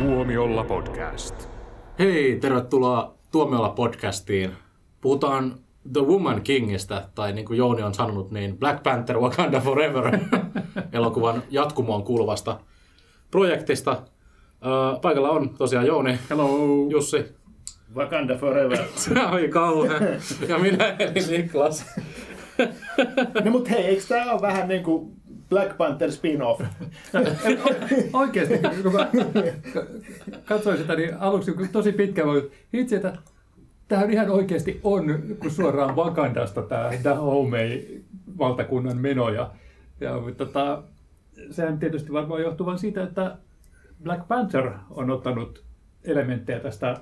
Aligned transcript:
Tuomiolla 0.00 0.64
podcast. 0.64 1.48
Hei, 1.98 2.38
tervetuloa 2.40 3.14
Tuomiolla 3.32 3.68
podcastiin. 3.68 4.50
Puhutaan 5.00 5.54
The 5.92 6.00
Woman 6.00 6.42
Kingistä, 6.42 7.08
tai 7.14 7.32
niin 7.32 7.44
kuin 7.46 7.56
Jouni 7.56 7.82
on 7.82 7.94
sanonut, 7.94 8.30
niin 8.30 8.58
Black 8.58 8.82
Panther 8.82 9.18
Wakanda 9.18 9.60
Forever 9.60 10.18
elokuvan 10.92 11.42
jatkumoon 11.50 12.02
kuuluvasta 12.02 12.60
projektista. 13.30 14.02
Paikalla 15.02 15.30
on 15.30 15.50
tosiaan 15.58 15.86
Jouni, 15.86 16.18
Hello. 16.30 16.48
Jussi, 16.90 17.24
Wakanda 17.96 18.36
forever. 18.36 18.78
se 18.96 19.10
oli 19.32 19.48
kauhea, 19.48 20.00
ja 20.48 20.58
minä 20.58 20.96
eli 20.98 21.38
Niklas. 21.38 21.86
no 23.44 23.50
mut 23.50 23.70
hei, 23.70 23.84
eikö 23.84 24.02
tää 24.08 24.32
ole 24.32 24.40
vähän 24.40 24.68
niinku 24.68 25.12
Black 25.50 25.76
Panther 25.76 26.12
spin-off? 26.12 26.60
Oikeasti, 28.12 28.58
kun 28.82 28.92
mä 28.92 29.10
katsoin 30.44 30.78
sitä, 30.78 30.94
niin 30.94 31.14
aluksi 31.14 31.52
tosi 31.72 31.92
pitkä 31.92 32.26
voi, 32.26 32.50
itse, 32.72 32.96
että 32.96 33.16
tämähän 33.88 34.10
ihan 34.10 34.30
oikeasti 34.30 34.80
on 34.84 35.22
kun 35.40 35.50
suoraan 35.50 35.96
Wakandasta 35.96 36.62
tämä 36.62 36.90
Dahomey 37.04 38.02
valtakunnan 38.38 38.96
menoja. 38.96 39.50
Ja 40.00 40.12
tota, 40.36 40.82
sehän 41.50 41.78
tietysti 41.78 42.12
varmaan 42.12 42.42
johtuu 42.42 42.66
vain 42.66 42.78
siitä, 42.78 43.02
että 43.02 43.36
Black 44.02 44.28
Panther 44.28 44.70
on 44.90 45.10
ottanut 45.10 45.64
elementtejä 46.04 46.60
tästä 46.60 46.96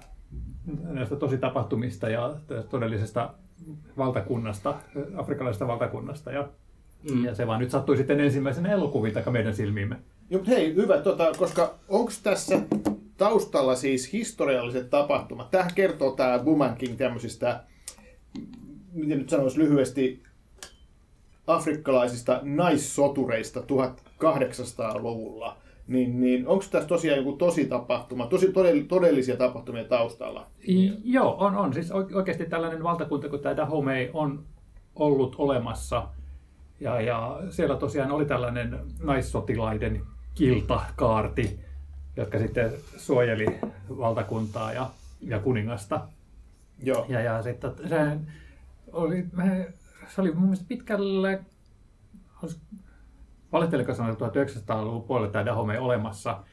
näistä 0.83 1.17
tositapahtumista 1.17 2.09
ja 2.09 2.37
todellisesta 2.70 3.34
valtakunnasta, 3.97 4.75
afrikkalaisesta 5.17 5.67
valtakunnasta. 5.67 6.33
Ja, 6.33 6.48
mm. 7.11 7.25
ja 7.25 7.34
se 7.34 7.47
vaan 7.47 7.61
nyt 7.61 7.70
sattui 7.70 7.97
sitten 7.97 8.20
ensimmäisenä 8.20 8.73
elokuviin 8.73 9.15
tai 9.15 9.23
meidän 9.30 9.55
silmiimme. 9.55 9.97
Joo, 10.30 10.43
hei, 10.47 10.75
hyvä, 10.75 10.98
tota, 10.98 11.33
koska 11.39 11.75
onko 11.89 12.12
tässä 12.23 12.61
taustalla 13.17 13.77
siis 13.77 14.12
historialliset 14.12 14.91
tapahtumat? 14.91 15.50
Tähän 15.50 15.75
kertoo 15.75 16.11
tämä 16.11 16.39
Woman 16.45 16.77
King 16.77 16.97
tämmöisistä, 16.97 17.64
miten 18.92 19.19
nyt 19.19 19.28
sanoisi 19.28 19.58
lyhyesti, 19.58 20.23
afrikkalaisista 21.47 22.41
naissotureista 22.42 23.61
1800-luvulla. 23.61 25.56
Niin, 25.86 26.20
niin 26.20 26.48
onko 26.48 26.64
tässä 26.70 26.89
tosiaan 26.89 27.19
joku 27.19 27.33
tosi 27.33 27.64
tapahtuma, 27.64 28.27
tosi 28.27 28.47
todell- 28.47 28.86
todellisia 28.89 29.36
tapahtumia 29.36 29.84
taustalla? 29.84 30.47
I, 30.69 30.92
joo, 31.05 31.36
on, 31.39 31.56
on. 31.56 31.75
Siis 31.75 31.91
oike- 31.91 32.17
oikeasti 32.17 32.47
tällainen 32.47 32.83
valtakunta 32.83 33.28
kuin 33.28 33.42
tämä 33.42 33.56
Dahomey 33.56 34.11
on 34.12 34.45
ollut 34.95 35.34
olemassa. 35.39 36.08
Ja, 36.81 37.01
ja 37.01 37.41
siellä 37.51 37.77
tosiaan 37.77 38.11
oli 38.11 38.27
tällainen 38.27 38.81
naissotilaiden 39.03 40.03
kiltakaarti, 40.34 41.61
jotka 42.17 42.39
sitten 42.39 42.73
suojeli 42.97 43.61
valtakuntaa 43.89 44.73
ja, 44.73 44.91
ja 45.20 45.41
kuningasta. 45.41 46.01
Joo. 46.83 47.07
Ja, 47.09 47.20
ja 47.20 47.43
sitten 47.43 47.70
se 47.89 48.19
oli, 48.93 49.27
se 50.09 50.20
oli 50.20 50.33
mun 50.33 50.43
mielestä 50.43 50.65
pitkälle, 50.69 51.45
valehteliko 53.53 53.95
sanoa 53.95 54.13
1900-luvun 54.13 55.03
puolella 55.03 55.33
tämä 55.33 55.47
Dahomey 55.47 55.79
olemassa. 55.79 56.45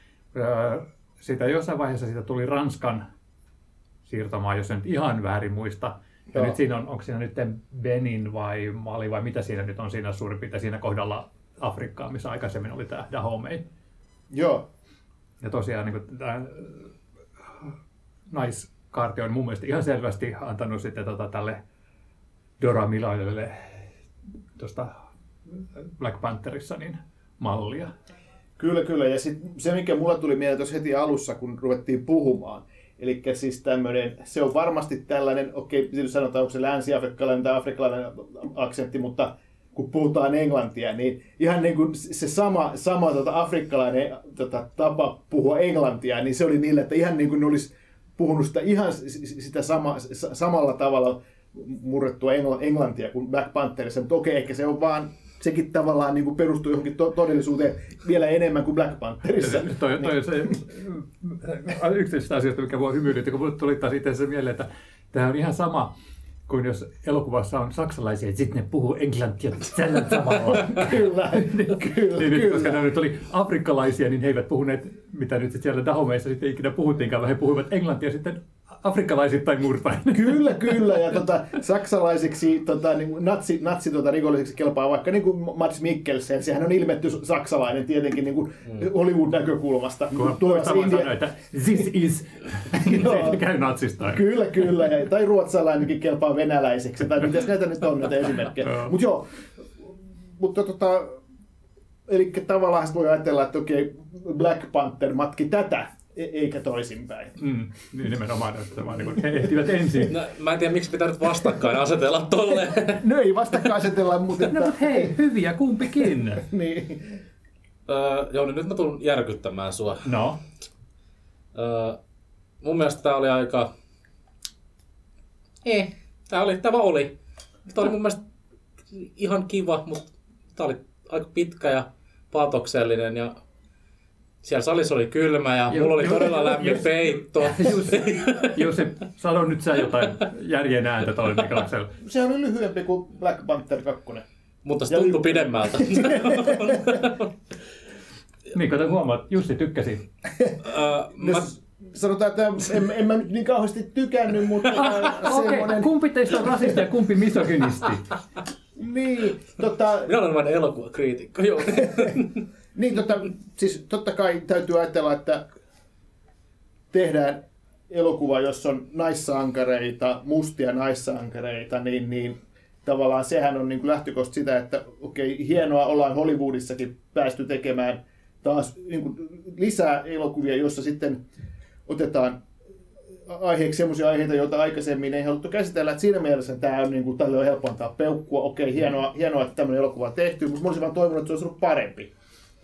Sitä 1.22 1.46
jossain 1.46 1.78
vaiheessa 1.78 2.06
siitä 2.06 2.22
tuli 2.22 2.46
Ranskan 2.46 3.08
siirtomaa, 4.04 4.56
jos 4.56 4.72
en 4.72 4.78
nyt 4.78 4.86
ihan 4.86 5.24
väärin 5.24 5.54
muista. 5.54 6.00
Ja 6.34 6.40
Joo. 6.40 6.46
nyt 6.46 6.56
siinä 6.56 6.78
on, 6.78 6.88
onko 6.88 7.04
siinä 7.04 7.20
nyt 7.20 7.34
Benin 7.82 8.34
vai 8.34 8.72
Mali 8.72 9.12
vai 9.12 9.22
mitä 9.22 9.42
siinä 9.42 9.64
nyt 9.64 9.80
on 9.80 9.92
siinä 9.92 10.12
suurin 10.12 10.40
piirtein 10.40 10.62
siinä 10.62 10.78
kohdalla 10.78 11.32
Afrikkaa, 11.62 12.12
missä 12.12 12.32
aikaisemmin 12.32 12.72
oli 12.72 12.86
tämä 12.86 13.08
Dahomey. 13.12 13.60
Joo. 14.32 14.72
Ja 15.42 15.50
tosiaan 15.50 15.86
niin 15.86 16.18
tämä 16.18 16.42
naiskaarti 18.32 19.22
on 19.22 19.32
mun 19.32 19.46
mielestä 19.46 19.68
ihan 19.68 19.84
selvästi 19.84 20.36
antanut 20.36 20.82
sitten 20.82 21.06
tota, 21.06 21.28
tälle 21.28 21.64
Dora 22.62 22.88
Milailelle 22.88 23.52
tuosta 24.58 24.88
Black 25.98 26.22
Pantherissa 26.22 26.78
niin 26.78 26.98
mallia. 27.40 27.90
Kyllä, 28.58 28.84
kyllä. 28.84 29.06
Ja 29.06 29.20
sit 29.20 29.40
se, 29.58 29.76
mikä 29.76 29.96
mulle 29.96 30.20
tuli 30.20 30.36
mieleen 30.36 30.58
tuossa 30.58 30.76
heti 30.76 30.96
alussa, 30.96 31.36
kun 31.36 31.60
ruvettiin 31.60 32.06
puhumaan, 32.06 32.64
Eli 33.00 33.22
siis 33.34 33.62
tämmöinen, 33.62 34.18
se 34.24 34.44
on 34.44 34.54
varmasti 34.54 34.98
tällainen, 34.98 35.52
okei, 35.54 35.86
okay, 35.86 36.08
sanotaan, 36.08 36.42
onko 36.42 36.52
se 36.52 36.62
länsi-afrikkalainen 36.62 37.44
tai 37.44 37.58
afrikkalainen 37.58 38.12
aksentti, 38.56 39.00
mutta 39.00 39.36
kun 39.74 39.92
puhutaan 39.92 40.36
englantia, 40.36 40.94
niin 40.94 41.24
ihan 41.40 41.62
niin 41.62 41.76
kuin 41.76 41.96
se 41.96 42.28
sama, 42.28 42.72
sama 42.76 43.14
tota 43.14 43.42
afrikkalainen 43.42 44.18
tota, 44.36 44.68
tapa 44.76 45.22
puhua 45.30 45.60
englantia, 45.60 46.24
niin 46.24 46.36
se 46.36 46.46
oli 46.46 46.58
niille, 46.58 46.82
että 46.82 46.96
ihan 46.96 47.18
niin 47.18 47.30
kuin 47.30 47.40
ne 47.40 47.46
olisi 47.46 47.76
puhunut 48.18 48.46
sitä 48.46 48.60
ihan 48.60 48.94
sitä 49.40 49.62
sama, 49.62 49.96
samalla 50.34 50.74
tavalla 50.74 51.22
murrettua 51.82 52.34
englantia 52.62 53.12
kuin 53.12 53.28
Black 53.28 53.54
Pantherissa, 53.54 54.00
mutta 54.00 54.16
okei, 54.16 54.38
ehkä 54.38 54.54
se 54.54 54.66
on 54.66 54.80
vaan 54.80 55.10
sekin 55.42 55.72
tavallaan 55.72 56.14
niin 56.14 56.26
kuin 56.26 56.36
perustuu 56.36 56.72
johonkin 56.72 56.96
to- 56.96 57.12
todellisuuteen 57.12 57.76
vielä 58.08 58.28
enemmän 58.28 58.64
kuin 58.64 58.76
Black 58.76 59.00
Pantherissa. 59.00 59.60
Toi, 59.80 60.00
toi 60.02 60.18
on 60.18 60.24
se 60.24 60.48
yksi 61.96 62.18
niistä 62.18 62.36
asioista, 62.36 62.62
mikä 62.62 62.80
voi 62.80 62.94
hymyilyttää, 62.94 63.32
kun 63.32 63.40
mulle 63.40 63.58
tuli 63.58 63.76
taas 63.76 63.94
itse 63.94 64.14
se 64.14 64.28
mieleen, 64.28 64.52
että 64.52 64.68
tämä 65.12 65.28
on 65.28 65.36
ihan 65.36 65.54
sama 65.54 65.96
kuin 66.48 66.66
jos 66.66 66.86
elokuvassa 67.08 67.60
on 67.60 67.74
saksalaisia, 67.74 68.30
että 68.30 68.38
sitten 68.38 68.64
ne 68.64 68.68
puhuu 68.72 68.96
englantia 68.96 69.52
tällä 69.76 70.02
tavalla. 70.02 70.58
kyllä, 70.90 71.32
kyllä, 71.96 72.18
niin 72.20 72.32
kyllä. 72.32 72.54
koska 72.54 72.72
ne 72.72 72.82
nyt 72.82 72.98
oli 72.98 73.20
afrikkalaisia, 73.32 74.10
niin 74.10 74.22
he 74.22 74.28
eivät 74.28 74.48
puhuneet, 74.48 74.88
mitä 75.14 75.40
nyt 75.40 75.62
siellä 75.62 75.86
Dahomeissa 75.86 76.30
sitten 76.30 76.50
ikinä 76.50 76.72
puhuttiinkaan, 76.72 77.22
vaan 77.22 77.30
he 77.30 77.36
puhuivat 77.36 77.74
englantia 77.74 78.12
sitten 78.12 78.42
afrikkalaisittain 78.86 79.62
murtain. 79.62 79.98
Kyllä, 80.16 80.54
kyllä. 80.54 80.98
Ja 80.98 81.12
tota, 81.12 81.46
saksalaisiksi 81.62 82.60
tota, 82.66 82.94
niin 82.94 83.16
natsi, 83.20 83.60
natsi 83.62 83.92
tota, 83.92 84.12
rikolliseksi 84.12 84.56
kelpaa 84.56 84.90
vaikka 84.90 85.12
niin 85.12 85.24
kuin 85.24 85.58
Mats 85.58 85.82
Mikkelsen. 85.82 86.44
Sehän 86.44 86.66
on 86.66 86.72
ilmetty 86.72 87.10
saksalainen 87.24 87.86
tietenkin 87.86 88.26
niin 88.26 88.36
kuin 88.36 88.54
Hollywood-näkökulmasta. 88.94 90.08
Kun 90.18 90.38
Tulevassa 90.40 90.74
India... 90.74 90.98
Sanoi, 90.98 91.14
että 91.14 91.30
this 91.52 91.90
is, 91.94 92.26
se 93.32 93.38
käy 93.38 93.58
natsista. 93.58 94.12
Kyllä, 94.12 94.46
kyllä. 94.46 94.88
Ja, 94.88 95.10
tai 95.10 95.26
ruotsalainenkin 95.26 96.00
kelpaa 96.00 96.36
venäläiseksi. 96.36 97.06
Tai 97.06 97.20
mitäs 97.20 97.48
näitä 97.48 97.66
nyt 97.66 97.84
on 97.84 98.00
näitä 98.00 98.16
esimerkkejä. 98.16 98.70
Joo. 98.70 98.90
Mutta 98.90 99.04
joo, 99.04 99.28
mutta 100.40 100.64
tota, 100.64 101.02
eli 102.08 102.34
tavallaan 102.48 102.88
voi 102.94 103.10
ajatella, 103.10 103.44
että 103.44 103.58
okei, 103.58 103.96
Black 104.34 104.72
Panther 104.72 105.14
matki 105.14 105.46
tätä, 105.46 105.88
e- 106.16 106.24
eikä 106.24 106.60
toisinpäin. 106.60 107.32
Mm, 107.42 107.72
niin 107.94 108.12
nimenomaan, 108.12 108.56
että 108.56 108.86
vaan 108.86 108.98
niin 108.98 109.22
he 109.22 109.30
ehtivät 109.30 109.70
ensin. 109.70 110.14
No, 110.14 110.22
mä 110.40 110.54
en 110.54 110.60
tiedä, 110.60 110.74
miksi 110.74 110.92
pitää 110.92 111.08
nyt 111.08 111.20
vastakkain 111.20 111.78
asetella 111.78 112.22
tolleen. 112.22 112.74
No 113.04 113.20
ei 113.20 113.36
vastakkain 113.36 113.76
asetella, 113.76 114.20
mutta... 114.20 114.48
No 114.48 114.66
mutta 114.66 114.80
hei, 114.82 115.18
hyviä 115.18 115.54
kumpikin. 115.54 116.32
niin. 116.52 117.02
öö, 117.90 118.28
Jouni, 118.32 118.54
nyt 118.54 118.68
mä 118.68 118.76
tulen 118.76 119.04
järkyttämään 119.04 119.74
sua. 119.74 119.98
No, 120.06 120.40
Öö, 121.58 121.98
mun 122.64 122.78
mielestä 122.78 123.02
tää 123.02 123.16
oli 123.16 123.30
aika... 123.30 123.74
Eh, 125.66 125.96
tää 126.30 126.44
oli, 126.44 126.60
vaan 126.64 126.84
oli. 126.84 127.18
Tää 127.74 127.82
oli 127.82 127.92
mun 127.92 128.02
mielestä 128.02 128.22
ihan 129.16 129.48
kiva, 129.48 129.84
mutta 129.86 130.12
tää 130.56 130.66
oli 130.66 130.76
aika 131.10 131.30
pitkä 131.34 131.70
ja 131.70 131.92
patoksellinen 132.32 133.18
ja 133.18 133.36
siellä 134.46 134.62
salissa 134.62 134.96
oli 134.96 135.08
kylmä 135.08 135.58
ja 135.58 135.72
mulla 135.80 135.94
oli 135.94 136.08
todella 136.08 136.46
lämmin 136.46 136.72
jos- 136.72 136.82
peitto. 136.82 137.44
Jussi, 137.72 138.02
Jussi, 138.58 138.88
sano 139.16 139.46
nyt 139.46 139.62
sä 139.62 139.76
jotain 139.76 140.10
järjen 140.42 140.88
ääntä 140.88 141.14
Niklakselle. 141.42 141.88
Se 142.08 142.24
oli 142.24 142.42
lyhyempi 142.42 142.84
kuin 142.84 143.08
Black 143.20 143.46
Panther 143.46 143.82
2. 143.82 144.04
Mutta 144.64 144.86
se 144.86 144.96
Ja 144.96 145.02
tuntui 145.02 145.22
pidemmältä. 145.22 145.78
Niin, 148.56 148.70
kuten 148.70 148.90
huomaat, 148.90 149.26
Jussi 149.30 149.56
tykkäsi. 149.56 150.12
Öö, 150.42 150.84
mä, 151.16 151.42
sanotaan, 151.94 152.30
että 152.30 152.48
en, 152.74 152.92
en 152.92 153.08
mä 153.08 153.18
nyt 153.18 153.30
niin 153.30 153.46
kauheasti 153.46 153.84
tykännyt, 153.84 154.48
mutta 154.48 154.70
Okei, 154.70 155.50
semmoinen... 155.50 155.84
kumpi 155.84 156.10
teistä 156.10 156.38
on 156.38 156.46
rasisti 156.46 156.80
ja 156.80 156.88
kumpi 156.88 157.16
misogynisti? 157.16 157.86
Niin, 158.76 159.40
tota, 159.62 160.02
minä 160.08 160.20
olen 160.20 160.34
vain 160.34 160.48
elokuvakriitikko, 160.48 161.42
joo. 161.42 161.62
niin 162.76 162.96
tota, 162.96 163.20
siis 163.56 163.86
totta 163.90 164.12
kai 164.12 164.42
täytyy 164.48 164.80
ajatella, 164.80 165.14
että 165.14 165.46
tehdään 166.92 167.44
elokuva, 167.92 168.42
jossa 168.42 168.70
on 168.70 168.88
naissankareita, 168.94 170.22
mustia 170.24 170.72
naissankareita, 170.72 171.80
niin, 171.80 172.10
niin 172.10 172.42
tavallaan 172.86 173.26
sehän 173.26 173.58
on 173.58 173.70
niin 173.70 173.80
kuin 173.80 173.92
lähtökohta 173.92 174.34
sitä, 174.34 174.58
että 174.58 174.86
okei, 175.02 175.48
hienoa 175.48 175.86
ollaan 175.86 176.16
Hollywoodissakin 176.16 176.98
päästy 177.14 177.46
tekemään 177.46 178.06
taas 178.44 178.76
niin 178.76 179.02
kuin 179.02 179.16
lisää 179.58 180.02
elokuvia, 180.02 180.56
jossa 180.56 180.82
sitten 180.82 181.26
otetaan 181.88 182.44
aiheeksi 183.28 183.78
sellaisia 183.78 184.10
aiheita, 184.10 184.36
joita 184.36 184.62
aikaisemmin 184.62 185.14
ei 185.14 185.24
haluttu 185.24 185.50
käsitellä. 185.50 185.92
Et 185.92 186.00
siinä 186.00 186.20
mielessä 186.20 186.56
tämä 186.56 186.82
on, 186.82 186.92
niin 186.92 187.04
kuin, 187.04 187.18
tälle 187.18 187.38
on 187.38 187.46
helppo 187.46 187.70
antaa 187.70 187.90
peukkua. 187.98 188.42
Okei, 188.42 188.74
hienoa, 188.74 189.14
hienoa, 189.14 189.42
että 189.42 189.56
tämmöinen 189.56 189.80
elokuva 189.80 190.08
on 190.08 190.14
tehty, 190.14 190.48
mutta 190.48 190.68
olisin 190.68 190.82
vaan 190.82 190.94
toivonut, 190.94 191.18
että 191.18 191.28
se 191.28 191.34
olisi 191.34 191.46
ollut 191.46 191.60
parempi. 191.60 192.14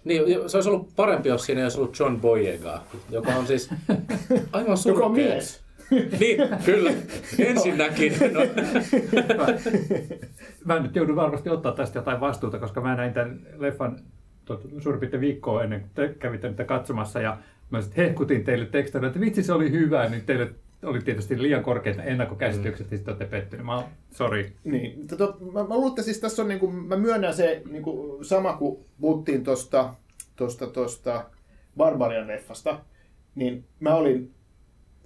Niin, 0.03 0.49
se 0.49 0.57
olisi 0.57 0.69
ollut 0.69 0.95
parempi, 0.95 1.29
jos 1.29 1.45
siinä 1.45 1.63
olisi 1.63 1.77
ollut 1.77 1.99
John 1.99 2.21
Boyega, 2.21 2.81
joka 3.09 3.31
on 3.35 3.47
siis 3.47 3.69
aivan 4.53 4.77
surkea. 4.77 4.97
Joka 4.97 5.05
on 5.05 5.11
mies. 5.11 5.61
Niin, 6.19 6.37
kyllä. 6.65 6.91
Ensinnäkin. 7.39 8.13
No, 8.33 8.41
Mä 10.65 10.79
nyt 10.79 10.95
joudun 10.95 11.15
varmasti 11.15 11.49
ottaa 11.49 11.71
tästä 11.71 11.99
jotain 11.99 12.19
vastuuta, 12.19 12.59
koska 12.59 12.81
mä 12.81 12.95
näin 12.95 13.13
tämän 13.13 13.39
leffan 13.57 13.99
suurin 14.79 14.99
piirtein 14.99 15.21
viikkoa 15.21 15.63
ennen 15.63 15.79
kuin 15.79 15.91
te 15.93 16.15
kävitte 16.19 16.47
niitä 16.47 16.63
katsomassa 16.63 17.21
ja 17.21 17.37
mä 17.69 17.81
sitten 17.81 18.05
hehkutin 18.05 18.43
teille 18.43 18.65
tekstillä, 18.65 19.07
että 19.07 19.19
vitsi 19.19 19.43
se 19.43 19.53
oli 19.53 19.71
hyvä, 19.71 20.09
niin 20.09 20.21
teille 20.25 20.51
oli 20.83 21.01
tietysti 21.01 21.41
liian 21.41 21.63
korkeat 21.63 21.97
ennakkokäsitykset, 22.03 22.87
mm. 22.87 22.93
ja 22.93 22.97
sitten 22.97 23.11
olette 23.11 23.25
pettyneet. 23.25 23.65
Mä 23.65 23.83
sorry. 24.11 24.51
Niin, 24.63 25.07
tota, 25.07 25.33
mä, 25.53 25.63
mä 25.63 25.75
luulen, 25.75 25.89
että 25.89 26.01
siis 26.01 26.19
tässä 26.19 26.41
on, 26.41 26.47
niin 26.47 26.59
kuin, 26.59 26.75
mä 26.75 26.97
myönnän 26.97 27.33
se 27.33 27.61
niin 27.71 27.83
kuin, 27.83 28.25
sama 28.25 28.53
kuin 28.53 28.85
puhuttiin 29.01 29.43
tuosta 29.43 29.93
tosta, 30.35 30.67
tosta 30.67 31.25
Barbarian 31.77 32.27
leffasta, 32.27 32.79
niin 33.35 33.65
mä 33.79 33.95
olin, 33.95 34.31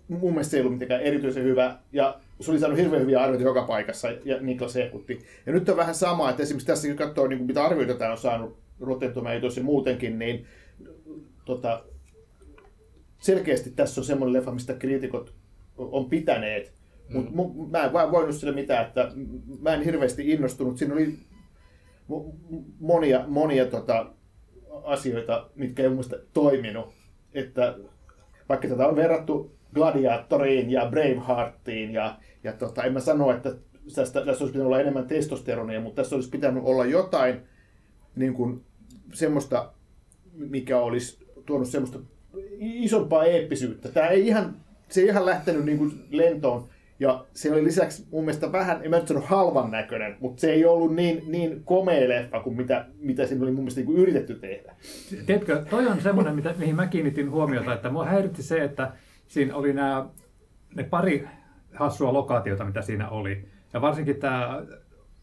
mun 0.07 0.33
mielestä 0.33 0.51
se 0.51 0.57
ei 0.57 0.61
ollut 0.61 0.73
mitenkään 0.73 1.01
erityisen 1.01 1.43
hyvä, 1.43 1.77
ja 1.91 2.19
se 2.39 2.51
oli 2.51 2.59
saanut 2.59 2.77
hirveän 2.77 3.01
hyviä 3.01 3.21
arvioita 3.21 3.43
joka 3.43 3.63
paikassa, 3.63 4.07
ja 4.25 4.41
Niklas 4.41 4.75
ehkutti. 4.75 5.25
Ja 5.45 5.53
nyt 5.53 5.69
on 5.69 5.77
vähän 5.77 5.95
sama, 5.95 6.29
että 6.29 6.43
esimerkiksi 6.43 6.67
tässä 6.67 6.87
kun 6.87 6.97
katsoo, 6.97 7.27
niin 7.27 7.37
kuin, 7.37 7.47
mitä 7.47 7.65
arvioita 7.65 7.93
tämä 7.93 8.11
on 8.11 8.17
saanut 8.17 8.57
Rotten 8.79 9.13
Tomatoes 9.13 9.57
ja 9.57 9.63
muutenkin, 9.63 10.19
niin 10.19 10.45
tota, 11.45 11.83
selkeästi 13.19 13.69
tässä 13.69 14.01
on 14.01 14.05
semmoinen 14.05 14.33
leffa, 14.33 14.51
mistä 14.51 14.73
kriitikot 14.73 15.33
on 15.77 16.09
pitäneet. 16.09 16.73
Mutta 17.09 17.31
mm. 17.31 17.71
mä 17.71 17.85
en 17.85 17.93
vaan 17.93 18.11
voinut 18.11 18.35
sille 18.35 18.53
mitään, 18.53 18.85
että 18.85 19.11
mä 19.61 19.73
en 19.73 19.81
hirveästi 19.81 20.31
innostunut. 20.31 20.77
Siinä 20.77 20.93
oli 20.93 21.19
monia, 22.79 23.25
monia 23.27 23.65
tota, 23.65 24.05
asioita, 24.83 25.49
mitkä 25.55 25.83
ei 25.83 25.89
mun 25.89 25.95
mielestä 25.95 26.19
toiminut. 26.33 26.93
Että 27.33 27.75
vaikka 28.49 28.67
tätä 28.67 28.87
on 28.87 28.95
verrattu 28.95 29.55
Gladiatoriin 29.73 30.71
ja 30.71 30.87
Braveheartiin 30.89 31.93
ja, 31.93 32.17
ja 32.43 32.53
tota, 32.53 32.83
en 32.83 32.93
mä 32.93 32.99
sano, 32.99 33.31
että 33.31 33.55
tästä, 33.95 34.25
tässä 34.25 34.43
olisi 34.43 34.45
pitänyt 34.45 34.65
olla 34.65 34.79
enemmän 34.79 35.07
testosteronia, 35.07 35.81
mutta 35.81 36.01
tässä 36.01 36.15
olisi 36.15 36.29
pitänyt 36.29 36.63
olla 36.65 36.85
jotain 36.85 37.41
niin 38.15 38.33
kuin, 38.33 38.61
semmoista, 39.13 39.71
mikä 40.33 40.79
olisi 40.79 41.25
tuonut 41.45 41.67
semmoista 41.67 41.99
isompaa 42.59 43.25
eeppisyyttä. 43.25 43.89
Tämä 43.89 44.07
ei 44.07 44.27
ihan 44.27 44.55
se 44.89 45.01
ei 45.01 45.07
ihan 45.07 45.25
lähtenyt 45.25 45.65
niin 45.65 45.77
kuin 45.77 45.91
lentoon. 46.09 46.67
Ja 46.99 47.25
se 47.33 47.51
oli 47.51 47.63
lisäksi 47.63 48.07
mun 48.11 48.25
mielestä 48.25 48.51
vähän, 48.51 48.79
en 48.83 48.89
mä 48.89 48.97
nyt 48.97 49.07
sano 49.07 49.21
halvan 49.21 49.71
näköinen, 49.71 50.17
mutta 50.19 50.41
se 50.41 50.51
ei 50.51 50.65
ollut 50.65 50.95
niin, 50.95 51.23
niin 51.27 51.63
komea 51.63 52.09
leffa 52.09 52.39
kuin 52.39 52.57
mitä, 52.57 52.85
mitä 52.99 53.27
siinä 53.27 53.43
oli 53.43 53.51
mun 53.51 53.59
mielestä 53.59 53.79
niin 53.79 53.85
kuin 53.85 53.97
yritetty 53.97 54.35
tehdä. 54.35 54.75
Tiedätkö, 55.25 55.65
toi 55.69 55.87
on 55.87 56.01
semmoinen, 56.01 56.35
mitä, 56.35 56.55
mihin 56.57 56.75
mä 56.75 56.87
kiinnitin 56.87 57.31
huomiota, 57.31 57.73
että 57.73 57.89
mua 57.89 58.05
häiritti 58.05 58.43
se, 58.43 58.63
että 58.63 58.91
siinä 59.27 59.55
oli 59.55 59.73
nämä, 59.73 60.05
ne 60.75 60.83
pari 60.83 61.27
hassua 61.73 62.13
lokaatiota, 62.13 62.65
mitä 62.65 62.81
siinä 62.81 63.09
oli. 63.09 63.45
Ja 63.73 63.81
varsinkin 63.81 64.15
tämä 64.15 64.63